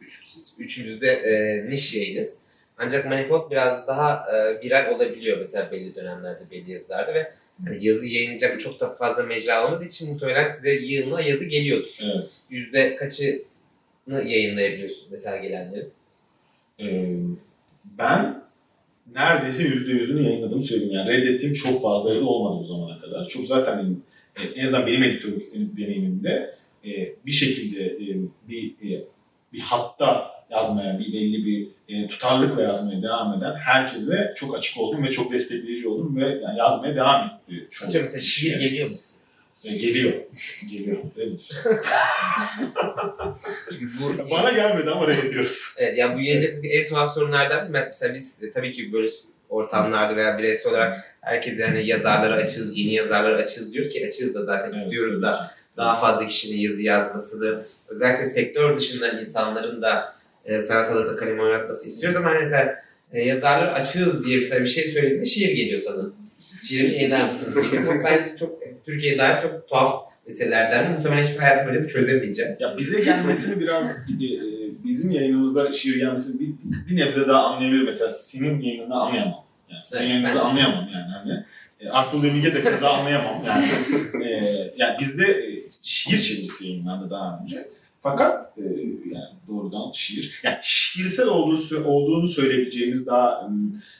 [0.00, 0.28] üç.
[0.58, 2.47] Üçümüz de e, niş yayınız.
[2.78, 7.32] Ancak Manifold biraz daha e, viral olabiliyor mesela belli dönemlerde, belli yazılarda ve
[7.64, 11.98] Hani yazı yayınlayacak çok da fazla mecra olmadığı için muhtemelen size yığınla yazı geliyordur.
[12.14, 12.40] Evet.
[12.50, 13.42] Yüzde kaçını
[14.26, 15.90] yayınlayabiliyorsunuz mesela gelenlerin?
[16.80, 17.16] Ee,
[17.84, 18.42] ben
[19.14, 20.94] neredeyse yüzde yüzünü yayınladığımı söyleyeyim.
[20.94, 23.24] Yani reddettiğim çok fazla yazı olmadı bu zamana kadar.
[23.24, 23.96] Çok zaten
[24.54, 26.54] en azından benim editörlük deneyimimde
[27.26, 27.98] bir şekilde
[28.48, 28.74] bir
[29.52, 35.04] bir hatta yazmaya, bir belli bir e, tutarlılıkla yazmaya devam eden herkese çok açık oldum
[35.04, 37.66] ve çok destekleyici oldum ve yani yazmaya devam etti.
[37.70, 39.18] Çok Atıyorum mesela şiir geliyor mu size?
[39.64, 40.12] E, geliyor.
[40.70, 40.98] Geliyor.
[43.70, 45.76] Çünkü bu Bana gelmedi ama reddediyoruz.
[45.78, 47.82] Evet yani bu yayıncılıktaki en tuhaf sorunlardan biri.
[47.86, 49.08] Mesela biz de tabii ki böyle
[49.48, 54.44] ortamlarda veya bireysel olarak herkese hani yazarları açığız, yeni yazarları açığız diyoruz ki açığız da
[54.44, 54.76] zaten Evet.
[54.76, 60.17] istiyoruz da daha fazla kişinin yazı yazmasını, özellikle sektör dışından insanların da
[60.48, 62.76] e, sanat kalem oynatması istiyoruz ama hani mesela
[63.12, 66.02] e, yazarları açığız diye mesela bir şey söylediğinde şiir geliyor sana.
[66.68, 67.72] Şiirimi eder misiniz?
[67.72, 67.82] diye.
[67.82, 68.50] çok bence çok
[68.86, 72.52] Türkiye'ye dair çok tuhaf meselelerden muhtemelen hiçbir hayatım da çözemeyeceğim.
[72.60, 74.28] Ya bize gelmesini biraz e,
[74.84, 76.54] bizim yayınımıza şiir gelmesini bir,
[76.88, 77.82] bir nebze daha anlayabilir.
[77.82, 79.44] Mesela senin yayınını anlayamam.
[79.70, 81.12] Yani Evet, yayınınızı ben- anlayamam yani.
[81.12, 81.44] Hani.
[81.80, 83.42] E, Arthur Leming'e de keza anlayamam.
[83.46, 83.64] Yani,
[84.24, 84.42] e,
[84.76, 87.56] yani bizde e, şiir çevirisi yayınlandı daha önce.
[88.00, 88.64] Fakat e,
[89.14, 93.50] yani doğrudan şiir, yani şiirsel olduğunu, olduğunu söyleyebileceğimiz daha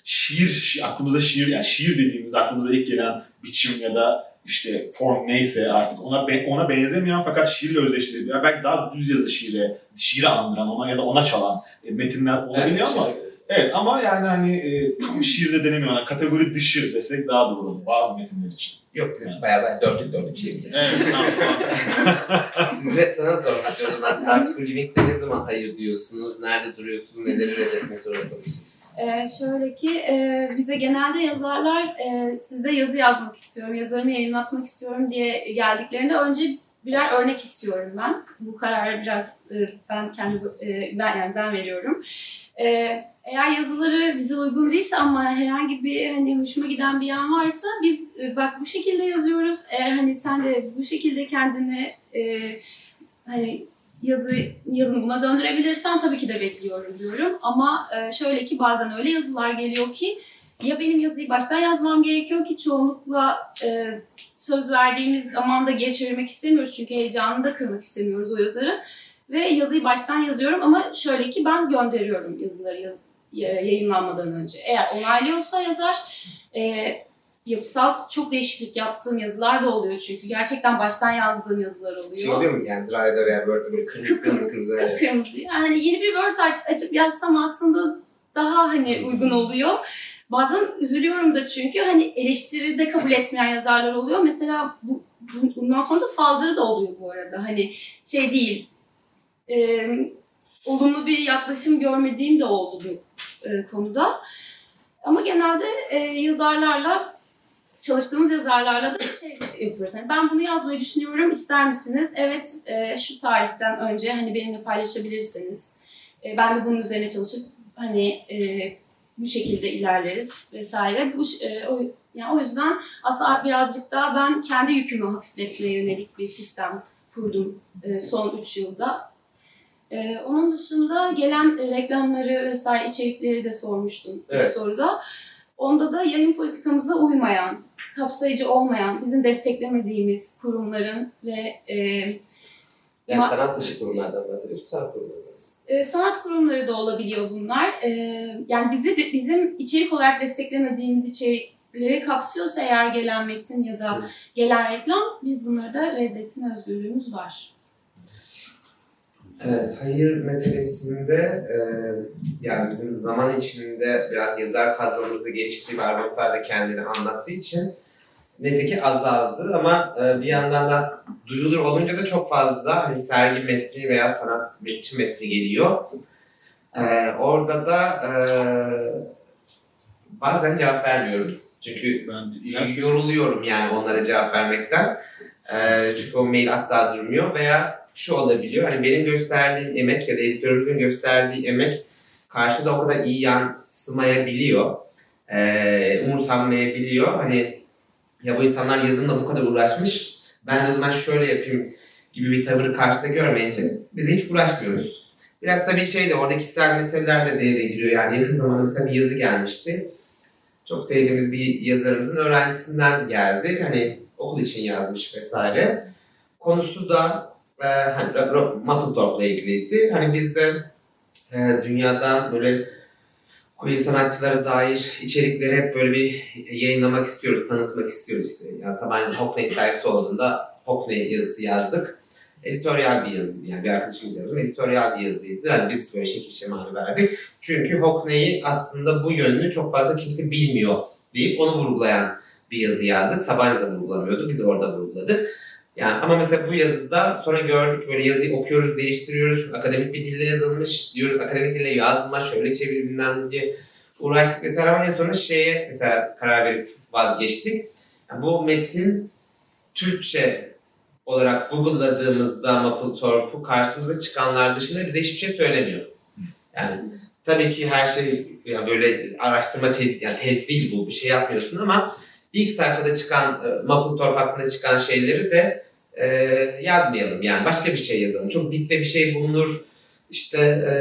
[0.04, 5.26] şiir, şi- aklımıza şiir, yani şiir dediğimizde aklımıza ilk gelen biçim ya da işte form
[5.26, 9.78] neyse artık ona be- ona benzemeyen fakat şiirle özdeşleştiği, yani belki daha düz yazı şiire,
[9.96, 14.00] şiiri andıran ona ya da ona çalan e, metinler olabiliyor Evet, ama şey- evet ama
[14.00, 15.92] yani hani e, tam şiirde denemiyor.
[15.92, 18.78] Yani kategori dışı desek daha doğru olur bazı metinler için.
[18.94, 20.72] Yok bizim bayağı bayağı dörtlük dörtlük şiir.
[20.74, 22.70] Evet, tamam.
[22.82, 23.98] Size sana sormak istiyorum.
[24.02, 26.40] Ben Art for Living'de ne zaman hayır diyorsunuz?
[26.40, 27.26] Nerede duruyorsunuz?
[27.26, 28.78] Neleri reddetmek zorunda kalıyorsunuz?
[28.98, 35.10] Ee, şöyle ki e, bize genelde yazarlar e, sizde yazı yazmak istiyorum, yazarımı yayınlatmak istiyorum
[35.10, 38.22] diye geldiklerinde önce birer örnek istiyorum ben.
[38.40, 42.02] Bu kararı biraz e, ben kendi e, ben yani ben veriyorum.
[42.60, 47.66] E, eğer yazıları bize uygun değilse ama herhangi bir hani hoşuma giden bir yan varsa
[47.82, 49.60] biz e, bak bu şekilde yazıyoruz.
[49.70, 52.40] Eğer hani sen de bu şekilde kendini e,
[53.26, 53.66] hani
[54.02, 54.36] yazı
[54.72, 57.38] yazını buna döndürebilirsen tabii ki de bekliyorum diyorum.
[57.42, 60.18] Ama e, şöyle ki bazen öyle yazılar geliyor ki
[60.62, 64.00] ya benim yazıyı baştan yazmam gerekiyor ki çoğunlukla e,
[64.36, 68.80] söz verdiğimiz zamanda geri çevirmek istemiyoruz çünkü heyecanını da kırmak istemiyoruz o yazarı.
[69.30, 73.07] Ve yazıyı baştan yazıyorum ama şöyle ki ben gönderiyorum yazıları yaz, ya-
[73.46, 74.58] yayınlanmadan önce.
[74.58, 75.96] Eğer onaylıyorsa yazar
[76.56, 76.84] e,
[77.46, 82.16] yapısal çok değişiklik yaptığım yazılar da oluyor çünkü gerçekten baştan yazdığım yazılar oluyor.
[82.16, 85.40] Şey oluyor mu yani Drive'da veya Word'da böyle kırmızı kırmızı kırmızı hani Kırmızı.
[85.40, 87.98] Yani yeni bir Word aç, açıp yazsam aslında
[88.34, 89.78] daha hani uygun oluyor.
[90.30, 94.18] Bazen üzülüyorum da çünkü hani eleştiri de kabul etmeyen yazarlar oluyor.
[94.20, 97.38] Mesela bu, bu- bundan sonra da saldırı da oluyor bu arada.
[97.48, 97.72] Hani
[98.04, 98.68] şey değil,
[99.50, 99.88] e,
[100.66, 104.20] olumlu bir yaklaşım görmediğim de oldu bu e, konuda.
[105.04, 107.18] Ama genelde e, yazarlarla
[107.80, 109.94] çalıştığımız yazarlarla da şey yapıyoruz.
[109.94, 112.12] Yani ben bunu yazmayı düşünüyorum, ister misiniz?
[112.16, 115.68] Evet, e, şu tarihten önce hani benimle paylaşabilirseniz.
[116.24, 117.46] E, ben de bunun üzerine çalışıp
[117.76, 118.38] hani e,
[119.18, 121.14] bu şekilde ilerleriz vesaire.
[121.16, 121.82] Bu e, o,
[122.14, 126.82] yani o yüzden aslında birazcık daha ben kendi yükümü hafifletmeye yönelik bir sistem
[127.14, 129.10] kurdum e, son 3 yılda.
[129.90, 134.44] E, onun dışında gelen reklamları vesaire içerikleri de sormuştun Evet.
[134.44, 135.00] bir soruda.
[135.58, 137.58] Onda da yayın politikamıza uymayan,
[137.96, 141.76] kapsayıcı olmayan, bizim desteklemediğimiz kurumların ve e,
[143.08, 145.24] yani sanat dışı kurumlardan bahsediyorsun, sanat kurumlarından.
[145.68, 147.68] e, sanat kurumları da olabiliyor bunlar.
[147.82, 147.90] E,
[148.48, 154.02] yani bizi de, bizim içerik olarak desteklemediğimiz içerikleri kapsıyorsa eğer gelen metin ya da
[154.34, 157.52] gelen reklam biz bunları da reddetme özgürlüğümüz var.
[159.44, 161.58] Evet, hayır meselesinde e,
[162.40, 167.74] yani bizim zaman içinde biraz yazar kadromuzu geliştiği ve Arnavutlar da kendini anlattığı için
[168.38, 173.44] neyse ki azaldı ama e, bir yandan da duyulur olunca da çok fazla hani sergi
[173.44, 175.84] metni veya sanat metni metni geliyor.
[176.76, 178.10] E, orada da e,
[180.10, 181.38] bazen cevap vermiyorum.
[181.60, 182.08] Çünkü
[182.54, 184.98] Ben yoruluyorum yani onlara cevap vermekten.
[185.52, 188.68] Ee, çünkü o mail asla durmuyor veya şu olabiliyor.
[188.68, 191.84] Hani benim gösterdiğim emek ya da editörümüzün gösterdiği emek
[192.28, 194.76] karşıda o kadar iyi yansımayabiliyor.
[195.32, 197.14] Ee, umursanmayabiliyor.
[197.14, 197.60] Hani
[198.22, 200.18] ya bu insanlar yazımla bu kadar uğraşmış.
[200.46, 201.74] Ben de o zaman şöyle yapayım
[202.12, 205.12] gibi bir tavırı karşıda görmeyince biz hiç uğraşmıyoruz.
[205.42, 207.92] Biraz tabii şey de orada kişisel meseleler de devreye giriyor.
[207.92, 209.90] Yani yakın zamanda mesela bir yazı gelmişti
[210.68, 213.62] çok sevdiğimiz bir yazarımızın öğrencisinden geldi.
[213.62, 215.88] Hani okul için yazmış vesaire.
[216.38, 217.27] Konusu da
[217.62, 218.30] e, hani
[218.64, 219.90] Mapplethorpe'la ilgiliydi.
[219.92, 220.52] Hani biz de
[221.32, 222.68] e, dünyadan böyle
[223.56, 228.54] queer sanatçılara dair içerikleri hep böyle bir yayınlamak istiyoruz, tanıtmak istiyoruz işte.
[228.62, 231.98] Yani Sabancı Hockney sergisi olduğunda Hockney yazısı yazdık.
[232.44, 234.40] Editoryal bir yazıydı yani bir arkadaşımız yazdı.
[234.40, 235.48] Editoryal bir yazıydı.
[235.48, 237.18] Yani biz böyle şekil şemalı verdik.
[237.40, 240.82] Çünkü Hockney'i aslında bu yönünü çok fazla kimse bilmiyor
[241.14, 242.18] deyip onu vurgulayan
[242.50, 243.20] bir yazı yazdık.
[243.20, 244.28] Sabancı da vurgulamıyordu.
[244.28, 245.27] Biz orada vurguladık.
[245.78, 249.42] Yani ama mesela bu yazıda sonra gördük böyle yazıyı okuyoruz, değiştiriyoruz.
[249.42, 251.20] Çünkü akademik bir dille yazılmış diyoruz.
[251.20, 253.56] Akademik dille yazma, şöyle çevir bilmem diye
[254.00, 257.66] uğraştık mesela ama en sonunda şeye mesela karar verip vazgeçtik.
[258.10, 259.10] Yani bu metin
[259.74, 260.54] Türkçe
[261.06, 265.80] olarak Google'ladığımızda Mapplethorpe'u karşımıza çıkanlar dışında bize hiçbir şey söylemiyor.
[266.56, 266.80] Yani
[267.24, 271.56] tabii ki her şey yani böyle araştırma tez, yani tez değil bu bir şey yapmıyorsun
[271.56, 271.96] ama
[272.32, 275.67] ilk sayfada çıkan e, Mapplethorpe hakkında çıkan şeyleri de
[276.00, 276.06] e,
[276.62, 277.22] yazmayalım.
[277.22, 278.28] Yani başka bir şey yazalım.
[278.28, 279.60] Çok dipte bir şey bulunur.
[280.10, 280.74] İşte e,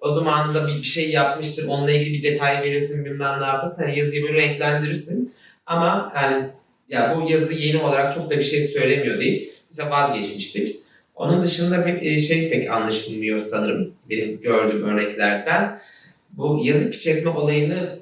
[0.00, 1.68] o zaman da bir, şey yapmıştır.
[1.68, 3.82] Onunla ilgili bir detay verirsin bilmem ne yaparsın.
[3.82, 5.32] Yani yazıyı böyle renklendirirsin.
[5.66, 6.46] Ama yani
[6.88, 9.52] ya bu yazı yeni olarak çok da bir şey söylemiyor değil.
[9.70, 10.76] Bize vazgeçmiştik.
[11.14, 15.78] Onun dışında e, şey pek anlaşılmıyor sanırım benim gördüğüm örneklerden.
[16.32, 17.98] Bu yazı piç etme olayını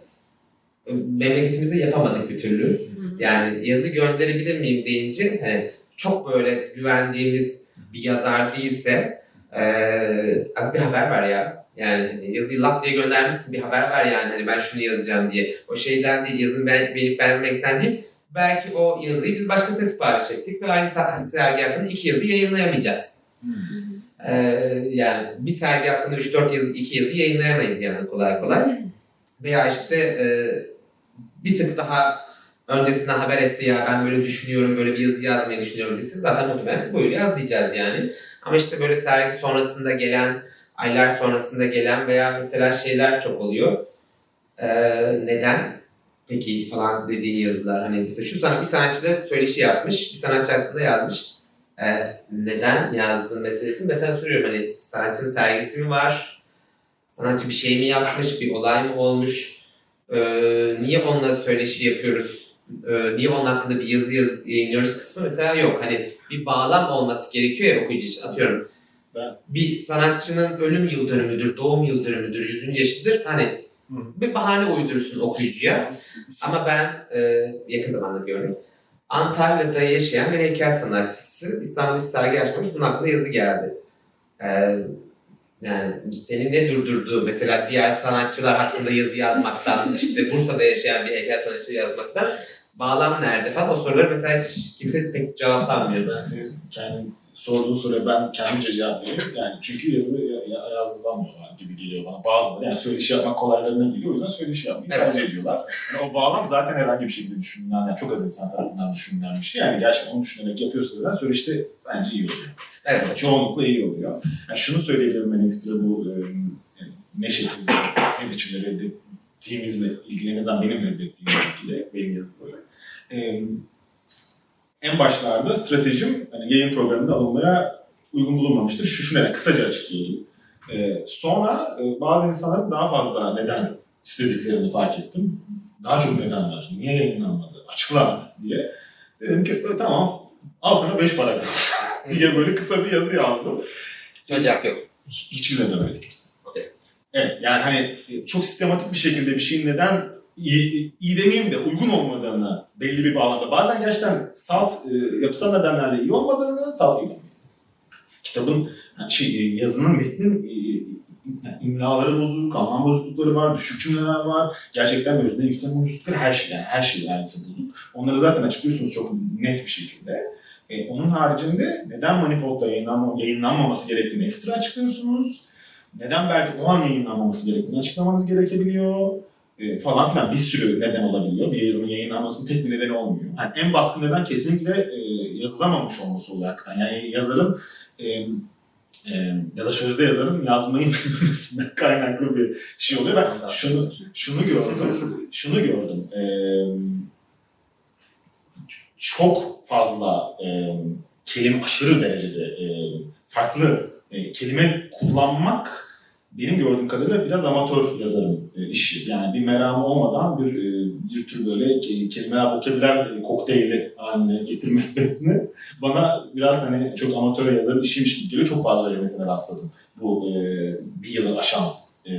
[0.86, 2.80] e, memleketimizde yapamadık bir türlü.
[3.18, 9.24] Yani yazı gönderebilir miyim deyince hani çok böyle güvendiğimiz bir yazar değilse
[9.56, 11.64] ee, bir haber ver ya.
[11.76, 15.56] Yani hani yazıyı lap diye göndermişsin bir haber ver yani hani ben şunu yazacağım diye.
[15.68, 18.04] O şeyden değil yazını ben, beğenip beğenmekten değil.
[18.34, 20.88] Belki o yazıyı biz başkasına sipariş ettik ve aynı
[21.28, 23.24] sergi hakkında iki yazı yayınlayamayacağız.
[24.28, 24.34] Ee,
[24.90, 28.78] yani bir sergi hakkında 3-4 yazı, iki yazı yayınlayamayız yani kolay kolay.
[29.42, 30.26] Veya işte e,
[31.44, 32.23] bir tık daha
[32.68, 36.92] öncesinden haber etse ya ben böyle düşünüyorum, böyle bir yazı yazmayı düşünüyorum desin zaten muhtemelen
[36.92, 38.12] buyur yaz diyeceğiz yani.
[38.42, 40.42] Ama işte böyle sergi sonrasında gelen,
[40.74, 43.86] aylar sonrasında gelen veya mesela şeyler çok oluyor.
[44.58, 45.84] Ee, neden?
[46.28, 47.82] Peki falan dediğin yazılar.
[47.82, 51.34] Hani mesela şu sana bir sanatçı da söyleşi yapmış, bir sanatçı hakkında yazmış.
[51.82, 51.84] Ee,
[52.32, 54.50] neden yazdın meselesini mesela soruyorum.
[54.50, 56.42] Hani sanatçının sergisi mi var?
[57.10, 58.40] Sanatçı bir şey mi yapmış?
[58.40, 59.64] Bir olay mı olmuş?
[60.12, 62.43] Ee, niye onunla söyleşi yapıyoruz?
[62.88, 65.82] Ee, niye onun hakkında bir yazı yaz, yayınlıyoruz kısmı mesela yok.
[65.82, 68.22] Hani bir bağlam olması gerekiyor ya okuyucu için.
[68.22, 68.68] Atıyorum
[69.14, 69.36] ben...
[69.48, 72.78] bir sanatçının ölüm yıl dönümüdür, doğum yıl dönümüdür, 100.
[72.78, 73.24] yaşıdır.
[73.24, 73.96] Hani Hı.
[74.16, 75.94] bir bahane uydurursun okuyucuya.
[76.40, 78.56] Ama ben e, yakın zamanda bir örnek.
[79.08, 82.66] Antalya'da yaşayan bir heykel sanatçısı İstanbul'da sergi açmış.
[82.74, 83.74] Bunun hakkında yazı geldi.
[84.44, 84.78] Ee,
[85.64, 91.42] yani seni ne durdurdu mesela diğer sanatçılar hakkında yazı yazmaktan, işte Bursa'da yaşayan bir heykel
[91.42, 92.34] sanatçı yazmaktan
[92.74, 96.16] bağlam nerede falan o soruları mesela hiç kimse pek cevaplanmıyor.
[96.16, 99.32] Ben senin kendi sorduğun soruya ben kendimce cevap veriyorum.
[99.36, 100.24] Yani çünkü yazı
[100.74, 102.64] yazılamıyorlar gibi geliyor bana bazıları.
[102.64, 104.10] Yani söyleşi yapmak kolaylarına geliyor.
[104.10, 105.12] O yüzden söyleşi yapmayı evet.
[105.12, 105.64] tercih ediyorlar.
[105.94, 109.44] Yani o bağlam zaten herhangi bir şekilde düşünülen, yani çok az insan tarafından düşünülen bir
[109.44, 109.60] şey.
[109.60, 111.52] Yani gerçekten onu düşünerek yapıyorsa zaten söyleşte
[111.88, 112.48] bence iyi oluyor.
[112.84, 113.16] Evet.
[113.16, 114.22] Çoğunlukla iyi oluyor.
[114.48, 116.06] Yani şunu söyleyebilirim ben ekstra bu
[117.18, 117.72] ne şekilde,
[118.24, 121.32] ne biçimde reddettiğimizle ilgili, en azından benim reddettiğimle
[121.62, 122.56] ilgili benim yazıları.
[123.12, 123.42] Ee,
[124.84, 128.84] en başlarda stratejim hani yayın programında alınmaya uygun bulunmamıştır.
[128.84, 129.32] Şu şu neden?
[129.32, 130.26] Kısaca açıklayayım.
[130.72, 135.40] Ee, sonra e, bazı insanların daha fazla neden istediklerini fark ettim.
[135.84, 136.68] Daha çok neden var.
[136.78, 137.64] Niye yayınlanmadı?
[137.68, 138.72] Açıkla diye.
[139.20, 140.22] Dedim ki e, tamam
[140.62, 141.72] al sana beş paragraf
[142.10, 143.60] diye böyle kısa bir yazı yazdım.
[144.24, 144.78] Söyleyecek yok.
[145.08, 146.30] Hiçbirine dönmedi kimse.
[146.44, 146.70] Okay.
[147.12, 151.58] Evet yani hani e, çok sistematik bir şekilde bir şeyin neden iyi, iyi demeyeyim de
[151.58, 153.50] uygun olmadığını belli bir bağlamda.
[153.50, 157.18] Bazen gerçekten salt e, yapısal nedenlerle iyi olmadığını salt iyi
[158.22, 158.70] Kitabın
[159.08, 160.54] şey, e, yazının metnin e,
[161.44, 164.56] yani imlaları bozuk, anlam bozuklukları var, düşük cümleler var.
[164.74, 167.76] Gerçekten özne yüklem bozuklukları her şey yani her şey neredeyse bozuk.
[167.94, 170.24] Onları zaten açıklıyorsunuz çok net bir şekilde.
[170.70, 175.44] E, onun haricinde neden Manifold'da yayınlanma, yayınlanmaması gerektiğini ekstra açıklıyorsunuz.
[176.00, 179.10] Neden belki o an yayınlanmaması gerektiğini açıklamanız gerekebiliyor
[179.58, 181.52] e, falan filan bir sürü neden olabiliyor.
[181.52, 183.30] Bir yazının yayınlanmasının tek bir nedeni olmuyor.
[183.38, 184.98] Yani en baskın neden kesinlikle e,
[185.34, 186.80] yazılamamış olması oluyor hakikaten.
[186.80, 187.60] Yani yazarın
[187.98, 188.08] e,
[189.12, 189.16] e,
[189.56, 193.16] ya da sözde yazarın yazmayı bilmemesinden kaynaklı bir şey oluyor.
[193.16, 195.28] Ben şunu, şunu gördüm.
[195.30, 196.08] şunu gördüm.
[196.16, 196.22] E,
[198.96, 200.76] çok fazla e,
[201.26, 202.66] kelime aşırı derecede e,
[203.28, 205.83] farklı e, kelime kullanmak
[206.38, 209.10] benim gördüğüm kadarıyla biraz amatör yazarın e, işi.
[209.10, 214.42] Yani bir meramı olmadan bir e, bir tür böyle ke- kelimeler, vokabular e, kokteyli haline
[214.42, 215.48] getirmek metni
[215.82, 218.48] bana biraz hani çok amatör yazarın işiymiş gibi geliyor.
[218.48, 220.32] Çok fazla öyle metine rastladım bu e,
[221.02, 221.64] bir yılı aşan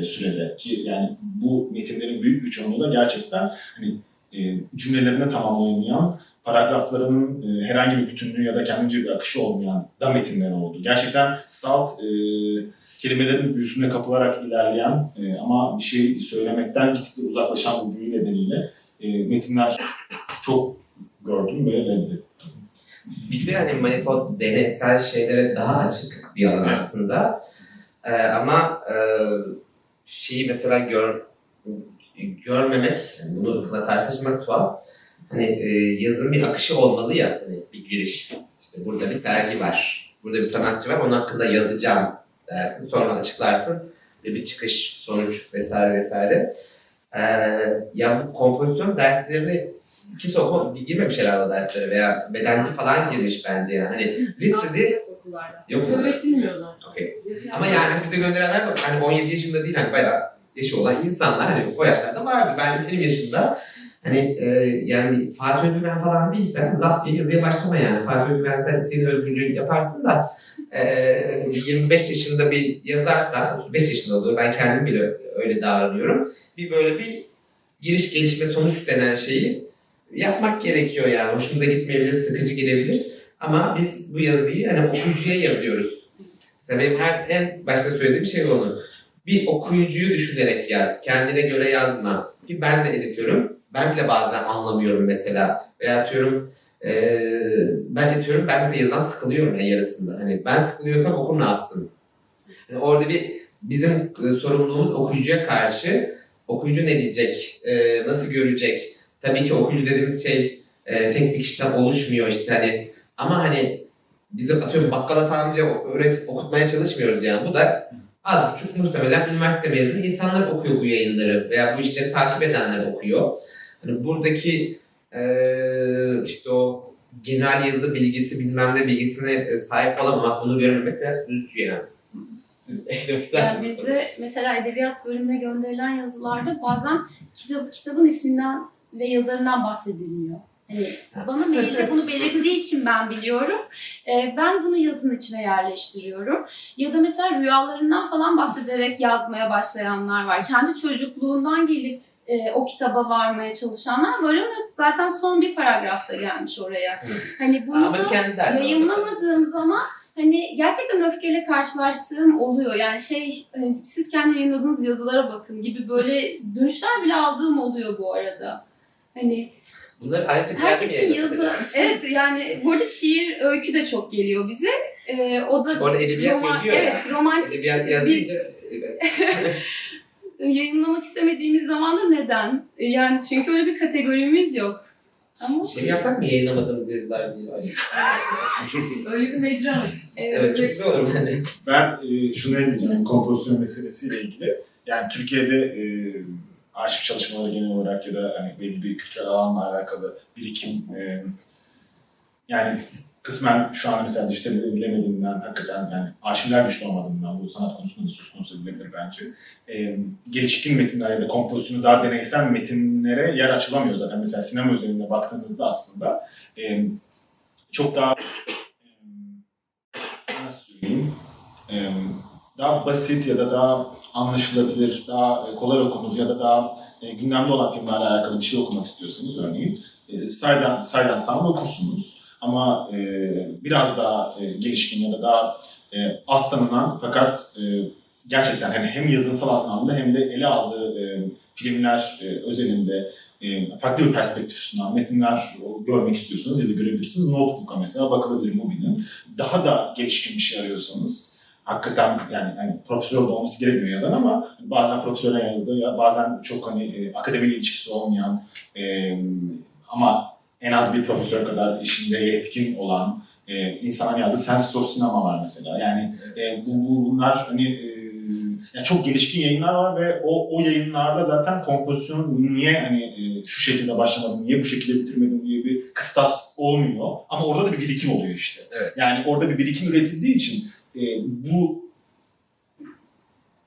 [0.04, 3.96] sürede ki yani bu metinlerin büyük bir çoğunluğu da gerçekten hani
[4.34, 10.10] e, cümlelerini tamamlayamayan paragraflarının e, herhangi bir bütünlüğü ya da kendince bir akışı olmayan da
[10.14, 10.78] metinler oldu.
[10.82, 12.08] Gerçekten salt e,
[13.06, 19.28] kelimelerin büyüsüne kapılarak ilerleyen e, ama bir şey söylemekten gittikçe uzaklaşan bu büyü nedeniyle e,
[19.28, 19.78] metinler
[20.46, 20.78] çok
[21.26, 22.52] gördüm ve reddettim.
[23.32, 27.42] Bir de hani manifold deneysel şeylere daha açık bir alan aslında.
[28.04, 28.96] Ee, ama e,
[30.06, 31.22] şeyi mesela gör,
[32.46, 34.84] görmemek, yani bunu ırkla karşılaşmak tuhaf.
[35.30, 35.68] Hani e,
[36.00, 38.34] yazın bir akışı olmalı ya, hani bir giriş.
[38.62, 43.92] İşte burada bir sergi var, burada bir sanatçı var, onun hakkında yazacağım dersin, sonra açıklarsın
[44.24, 46.56] ve bir çıkış, sonuç vesaire vesaire.
[47.16, 47.20] Ee,
[47.94, 49.72] ya bu kompozisyon derslerini
[50.20, 53.88] kimse okuma, girmemiş herhalde derslere veya bedenci falan girmiş bence yani.
[53.88, 55.66] Hani literally okullarda.
[55.70, 55.96] yok mu?
[55.98, 56.90] Öğretilmiyor zaten.
[56.92, 57.24] Okey.
[57.54, 58.62] Ama yani bize gönderenler.
[58.78, 62.54] Hani 17 yaşında değil hani bayağı yaşı olan insanlar hani o yaşlarda vardı.
[62.58, 63.60] Ben benim yaşımda
[64.06, 64.46] hani e,
[64.86, 68.06] yani Fatih Özgüven falan değilsen laf diye yazıya başlama yani.
[68.06, 70.32] Fatih Özgüven sen istediğin özgürlüğü yaparsın da
[70.72, 70.84] e,
[71.66, 74.38] 25 yaşında bir yazarsan 35 yaşında olur.
[74.38, 76.28] Ben kendim bile öyle davranıyorum.
[76.58, 77.24] Bir böyle bir
[77.82, 79.66] giriş gelişme sonuç denen şeyi
[80.14, 81.36] yapmak gerekiyor yani.
[81.36, 83.06] Hoşumuza gitmeyebilir, sıkıcı gelebilir.
[83.40, 86.10] Ama biz bu yazıyı hani okuyucuya yazıyoruz.
[86.62, 88.82] Mesela benim her en başta söylediğim şey onu.
[89.28, 91.02] Bir okuyucuyu düşünerek yaz.
[91.02, 92.36] Kendine göre yazma.
[92.48, 93.56] Ki ben de editörüm.
[93.76, 95.70] Ben bile bazen anlamıyorum mesela.
[95.82, 96.54] Veya atıyorum
[96.84, 98.48] eee ben editörüm.
[98.48, 100.20] Ben mesela yazıdan sıkılıyorum yani yarısında.
[100.20, 101.92] Hani ben sıkılıyorsam okur ne yapsın?
[102.70, 106.16] Yani orada bir bizim e, sorumluluğumuz okuyucuya karşı.
[106.48, 107.62] Okuyucu ne diyecek?
[107.66, 108.96] Eee, nasıl görecek?
[109.22, 113.86] Tabii ki okuyucu dediğimiz şey e, tek bir kişiden oluşmuyor işte hani ama hani
[114.32, 115.62] biz de atıyorum bakkala sadece
[115.94, 117.50] öğret okutmaya çalışmıyoruz yani.
[117.50, 117.92] Bu da
[118.24, 123.38] az buçuk muhtemelen üniversite mezunu insanlar okuyor bu yayınları veya bu işleri takip edenler okuyor.
[123.86, 124.80] Hani buradaki
[125.14, 131.30] eee, işte o genel yazı bilgisi bilmem ne bilgisine e, sahip olamamak bunu görmemek biraz
[131.30, 131.84] üzücü yani.
[132.68, 137.00] Siz eklemek Yani bize mesela edebiyat bölümüne gönderilen yazılarda bazen
[137.34, 138.62] kitap, kitabın isminden
[138.94, 140.40] ve yazarından bahsedilmiyor.
[140.68, 140.88] Hani
[141.28, 143.60] bana mailde bunu belirttiği için ben biliyorum.
[144.08, 146.46] Ee, ben bunu yazın içine yerleştiriyorum.
[146.78, 150.44] Ya da mesela rüyalarından falan bahsederek yazmaya başlayanlar var.
[150.44, 156.60] Kendi çocukluğundan gelip e, o kitaba varmaya çalışanlar var ama zaten son bir paragrafta gelmiş
[156.60, 157.02] oraya.
[157.40, 159.82] Hani bunu da yayınlamadığım zaman
[160.16, 162.76] hani gerçekten öfkeyle karşılaştığım oluyor.
[162.76, 168.14] Yani şey hani siz kendi yayınladığınız yazılara bakın gibi böyle dönüşler bile aldığım oluyor bu
[168.14, 168.66] arada.
[169.14, 169.54] Hani
[170.02, 174.70] Bunları ayrıca bir herkesin yazı evet yani bu arada şiir öykü de çok geliyor bize.
[175.08, 177.14] Ee, o da Çünkü orada edebiyat roman- yazıyor evet, ya.
[177.14, 178.34] romantik Edebiyat bir yazınca
[178.72, 179.56] evet.
[180.40, 182.66] Yayınlamak istemediğimiz zaman da neden?
[182.80, 184.86] Yani çünkü öyle bir kategorimiz yok.
[185.42, 187.52] Ama Şey yapsak mı yayınlamadığımız yazılar diye?
[187.52, 187.64] Ay,
[189.14, 189.94] Öyle bir mecra aç.
[190.18, 191.44] Evet çok güzel olur bence.
[191.68, 194.58] Ben e, şunu ekleyeceğim kompozisyon meselesiyle ilgili.
[194.88, 195.84] Yani Türkiye'de e,
[196.74, 201.24] arşiv çalışmaları genel olarak ya da hani belli bir kültürel alanla alakalı birikim e,
[202.50, 202.80] yani
[203.26, 208.14] kısmen şu an mesela dijitalize edilemediğinden hakikaten yani arşivler güçlü olmadığından bu sanat konusunda da
[208.14, 209.26] söz konusu edilebilir bence.
[209.68, 210.00] E,
[210.30, 214.20] gelişkin metinler ya da kompozisyonu daha deneysel metinlere yer açılamıyor zaten.
[214.20, 216.86] Mesela sinema özelinde baktığınızda aslında e,
[217.72, 218.16] çok daha
[220.28, 221.14] e, nasıl söyleyeyim
[221.72, 221.92] e,
[222.58, 227.74] daha basit ya da daha anlaşılabilir, daha kolay okunur ya da daha e, gündemde olan
[227.74, 232.25] filmlerle alakalı bir şey okumak istiyorsanız örneğin e, Saydan, Saydan Sound okursunuz.
[232.42, 232.98] Ama e,
[233.64, 235.58] biraz daha e, gelişkin ya da daha
[235.94, 237.64] e, az tanınan fakat e,
[238.28, 241.24] gerçekten hani hem yazınsal anlamda hem de ele aldığı e,
[241.56, 243.12] filmler e, özelinde
[243.42, 245.42] e, farklı bir perspektif sunan metinler
[245.88, 247.30] görmek istiyorsanız ya da görebilirsiniz.
[247.30, 249.06] Notebook'a mesela bakılabilir Mubi'nin.
[249.38, 255.04] Daha da gelişkin bir şey arıyorsanız hakikaten yani hani profesör olması gerekmiyor yazan ama bazen
[255.04, 258.44] profesörden yazdığı ya bazen çok hani e, akademiyle ilişkisi olmayan
[258.76, 259.14] e,
[259.88, 265.24] ama en az bir profesör kadar işinde yetkin olan e, insanların yazdığı Sense of Cinema
[265.24, 265.80] var mesela.
[265.80, 267.96] Yani e, bu, bu bunlar hani e,
[268.74, 273.62] yani çok gelişkin yayınlar var ve o o yayınlarda zaten kompozisyon niye hani e, şu
[273.62, 277.18] şekilde başlamadın, niye bu şekilde bitirmedin diye bir kıstas olmuyor.
[277.30, 278.62] Ama orada da bir birikim oluyor işte.
[278.82, 278.94] Evet.
[278.98, 280.64] Yani orada bir birikim üretildiği için
[280.96, 281.86] e, bu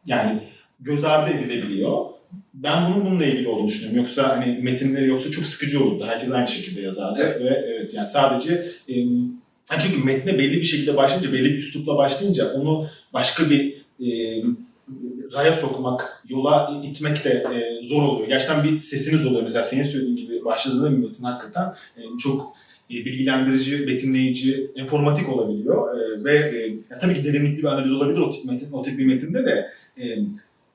[0.07, 0.41] yani
[0.81, 2.05] göz ardı edilebiliyor.
[2.63, 3.99] Ben bunun bununla ilgili olduğunu düşünüyorum.
[3.99, 6.05] Yoksa hani metinleri yoksa çok sıkıcı olurdu.
[6.07, 7.19] Herkes aynı şekilde yazardı.
[7.23, 7.43] Evet.
[7.43, 8.53] Ve evet yani sadece
[8.89, 8.95] e,
[9.79, 14.09] çünkü metne belli bir şekilde başlayınca, belli bir üslupla başlayınca onu başka bir e,
[15.35, 18.29] raya sokmak, yola itmek de e, zor oluyor.
[18.29, 19.43] Gerçekten bir sesiniz oluyor.
[19.43, 22.57] Mesela senin söylediğin gibi başladığında bir metin hakikaten e, çok
[22.91, 26.01] e, bilgilendirici, betimleyici, informatik olabiliyor.
[26.01, 28.99] E, ve e, ya tabii ki derinlikli bir analiz olabilir o tip, metin, o tip
[28.99, 30.19] bir metinde de e,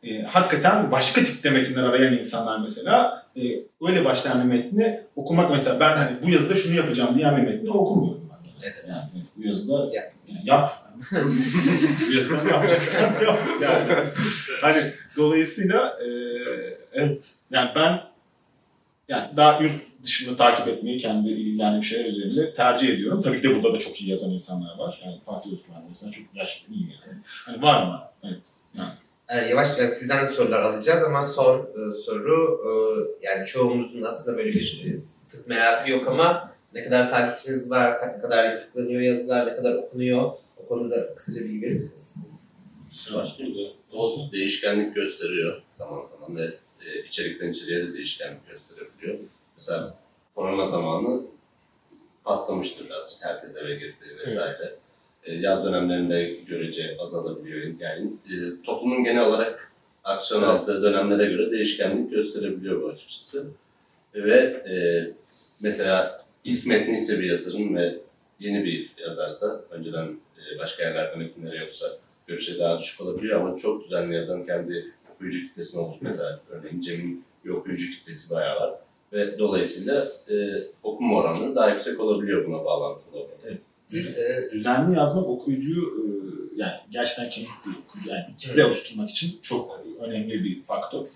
[0.04, 3.41] e, hakikaten başka tipte metinler arayan insanlar mesela e,
[3.88, 7.72] öyle başlayan bir metni okumak mesela ben hani bu yazıda şunu yapacağım diyen bir metni
[7.72, 8.49] okumuyorum ben.
[8.64, 8.86] Evet.
[8.89, 10.14] Yani bu yazıda Yap.
[10.28, 10.70] yani yap.
[12.08, 13.39] bu yazıda ne yapacaksan yap.
[13.62, 14.04] Yani,
[14.62, 14.84] hani
[15.18, 16.08] dolayısıyla e,
[16.93, 18.01] evet yani ben
[19.08, 23.22] yani daha yurt dışında takip etmeyi kendi ilgilendiğim şeyler üzerinde tercih ediyorum.
[23.22, 25.01] Tabii ki de burada da çok iyi yazan insanlar var.
[25.06, 27.20] Yani Fatih Özgürmen mesela çok gerçekten iyi yani.
[27.26, 28.01] Hani var mı?
[28.24, 28.39] Evet.
[28.78, 28.82] Ee,
[29.30, 32.71] yavaş yavaş sizden de sorular alacağız ama son e, soru e,
[33.28, 34.89] yani çoğumuzun aslında böyle bir e,
[35.30, 40.32] tık merakı yok ama ne kadar takipçiniz var, ne kadar tıklanıyor yazılar, ne kadar okunuyor
[40.57, 42.30] o konuda kısaca bilgi verir misiniz?
[43.15, 43.69] Başlıyor.
[43.93, 46.45] O değişkenlik gösteriyor zaman zaman ve
[46.86, 49.19] e, içerikten içeriye de değişkenlik gösterebiliyor.
[49.55, 49.97] Mesela
[50.36, 51.21] korona zamanı
[52.24, 53.26] patlamıştır birazcık.
[53.26, 54.63] Herkes eve girdi vesaire.
[54.63, 54.76] E,
[55.32, 57.74] yaz dönemlerinde görece azalabiliyor.
[57.80, 59.71] Yani e, toplumun genel olarak
[60.03, 60.51] aksiyon Evet.
[60.51, 63.51] aldığı dönemlere göre değişkenlik gösterebiliyor bu açıkçası.
[64.15, 64.76] Ve e,
[65.61, 67.95] mesela ilk metni ise bir yazarın ve
[68.39, 70.07] yeni bir yazarsa, önceden
[70.38, 71.86] e, başka yerlerde metinleri yoksa
[72.28, 75.97] görece daha düşük olabiliyor ama çok düzenli yazan kendi okuyucu kitlesine olmuş.
[76.01, 78.74] Mesela örneğin Cem'in bir okuyucu kitlesi bayağı var.
[79.14, 80.36] Ve dolayısıyla e,
[80.84, 83.57] okuma oranları daha yüksek olabiliyor buna bağlantılı olarak.
[83.80, 86.03] Siz e, Düzenli yazmak okuyucuyu e,
[86.55, 91.07] yani gerçekten kemik bir okuyucu yani kitle oluşturmak için çok önemli bir faktör.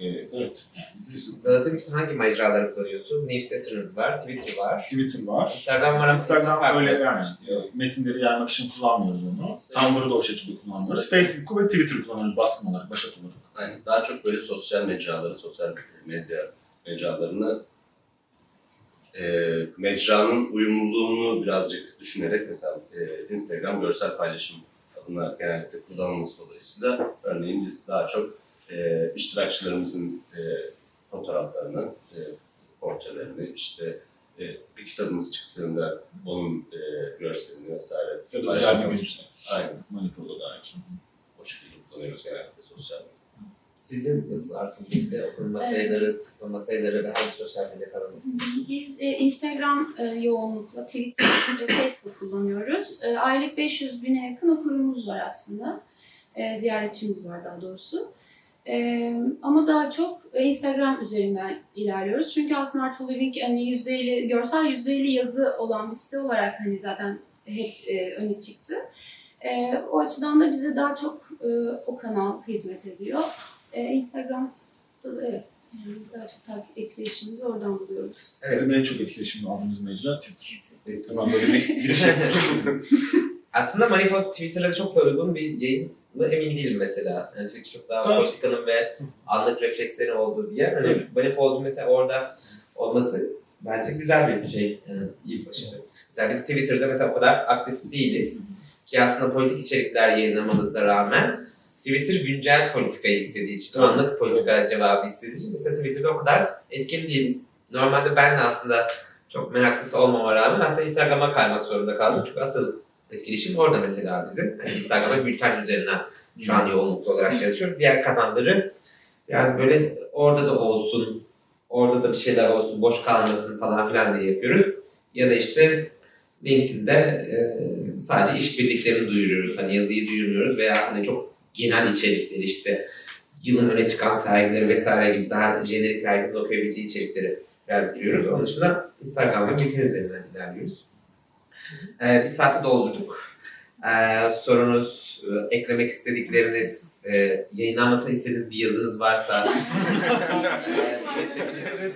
[0.00, 0.30] E, evet.
[0.76, 3.28] Yani biz- dağıtım için hangi mecraları kullanıyorsun?
[3.28, 5.50] Newsletter'ınız var, Twitter var, Twitter var.
[5.54, 6.80] Instagram var Instagram farklı.
[6.80, 7.28] öyle yani
[7.74, 9.54] metinleri yaymak için kullanmıyoruz onu.
[9.74, 11.10] Tumblr'ı da o şekilde kullanıyoruz.
[11.10, 13.34] Facebook'u ve Twitter'ı kullanıyoruz baskın olarak, başat olarak.
[13.54, 13.84] Aynen.
[13.86, 15.74] Daha çok böyle sosyal mecraları, sosyal
[16.06, 16.50] medya
[16.86, 17.64] mecralarını
[19.14, 19.22] e,
[19.76, 24.56] mecranın uyumluluğunu birazcık düşünerek mesela e, Instagram görsel paylaşım
[25.02, 28.38] adına genellikle kullanılması dolayısıyla örneğin biz daha çok
[28.70, 30.40] e, iştirakçılarımızın e,
[31.06, 32.18] fotoğraflarını, e,
[32.80, 34.00] portrelerini, işte
[34.38, 34.42] e,
[34.76, 36.78] bir kitabımız çıktığında onun e,
[37.18, 39.22] görselini vesaire Ya da özel bir günse.
[39.52, 39.84] Aynen.
[39.90, 40.80] Manifolda da aynı şey.
[41.40, 43.13] O şekilde kullanıyoruz genellikle sosyal medya.
[43.84, 48.12] Sizin nasıl artık birlikte okunma sayıları, tıklama sayıları ve hangi sosyal medya kanalı?
[48.68, 51.26] Biz e, Instagram e, yoğunlukla, Twitter
[51.60, 52.98] ve Facebook kullanıyoruz.
[53.02, 55.80] E, aylık 500 bine yakın okurumuz var aslında.
[56.34, 58.12] E, ziyaretçimiz var daha doğrusu.
[58.68, 62.34] E, ama daha çok e, Instagram üzerinden ilerliyoruz.
[62.34, 67.18] Çünkü aslında Artful Living hani %50, görsel %50 yazı olan bir site olarak hani zaten
[67.44, 68.74] hep e, öne çıktı.
[69.40, 71.48] E, o açıdan da bize daha çok e,
[71.86, 73.20] o kanal hizmet ediyor.
[73.74, 75.48] E, Instagram'da da evet.
[75.86, 78.32] Yani daha çok takip etkileşimimizi oradan buluyoruz.
[78.42, 78.60] Evet.
[78.60, 81.02] Bizim en çok etkileşimli aldığımız mecra Twitter.
[81.08, 82.92] Tamam böyle bir giriş yapmış.
[83.52, 87.34] Aslında Manifold Twitter'a çok da uygun bir yayın mı emin değilim mesela.
[87.38, 88.24] Yani Twitter çok daha Tabii.
[88.24, 88.96] politikanın ve
[89.26, 90.72] anlık reflekslerin olduğu bir yer.
[90.72, 92.36] Hani Manifold'un mesela orada
[92.74, 94.80] olması bence güzel bir şey.
[94.88, 95.80] Yani iyi bir başarı.
[96.10, 98.48] Mesela biz Twitter'da mesela o kadar aktif değiliz.
[98.86, 101.43] Ki aslında politik içerikler yayınlamamıza rağmen
[101.84, 103.86] Twitter güncel politikayı istediği için, Tabii.
[103.86, 107.50] anlık politika cevabı istediği için mesela Twitter'da o kadar etkili değiliz.
[107.72, 108.86] Normalde ben de aslında
[109.28, 112.24] çok meraklısı olmama rağmen aslında Instagram'a kaymak zorunda kaldım.
[112.26, 112.80] Çünkü asıl
[113.10, 114.58] etkileşim orada mesela bizim.
[114.62, 115.98] Hani Instagram'a bülten üzerinden
[116.40, 117.78] şu an yoğunluklu olarak çalışıyoruz.
[117.78, 118.72] Diğer kanalları
[119.28, 121.24] biraz böyle orada da olsun,
[121.68, 124.66] orada da bir şeyler olsun, boş kalmasın falan filan diye yapıyoruz.
[125.14, 125.90] Ya da işte
[126.44, 127.38] LinkedIn'de e,
[127.98, 129.58] sadece işbirliklerini duyuruyoruz.
[129.58, 132.88] Hani yazıyı duyurmuyoruz veya hani çok genel içerikleri işte
[133.42, 137.38] yılın öne çıkan sergileri vesaire gibi daha jenerik herkesin okuyabileceği içerikleri
[137.68, 138.26] biraz giriyoruz.
[138.26, 140.84] Onun dışında Instagram ve LinkedIn üzerinden ilerliyoruz.
[142.02, 143.34] Ee, bir saati doldurduk.
[143.84, 149.48] Ee, sorunuz, e, eklemek istedikleriniz, e, yayınlanmasını istediğiniz bir yazınız varsa
[151.80, 151.92] e,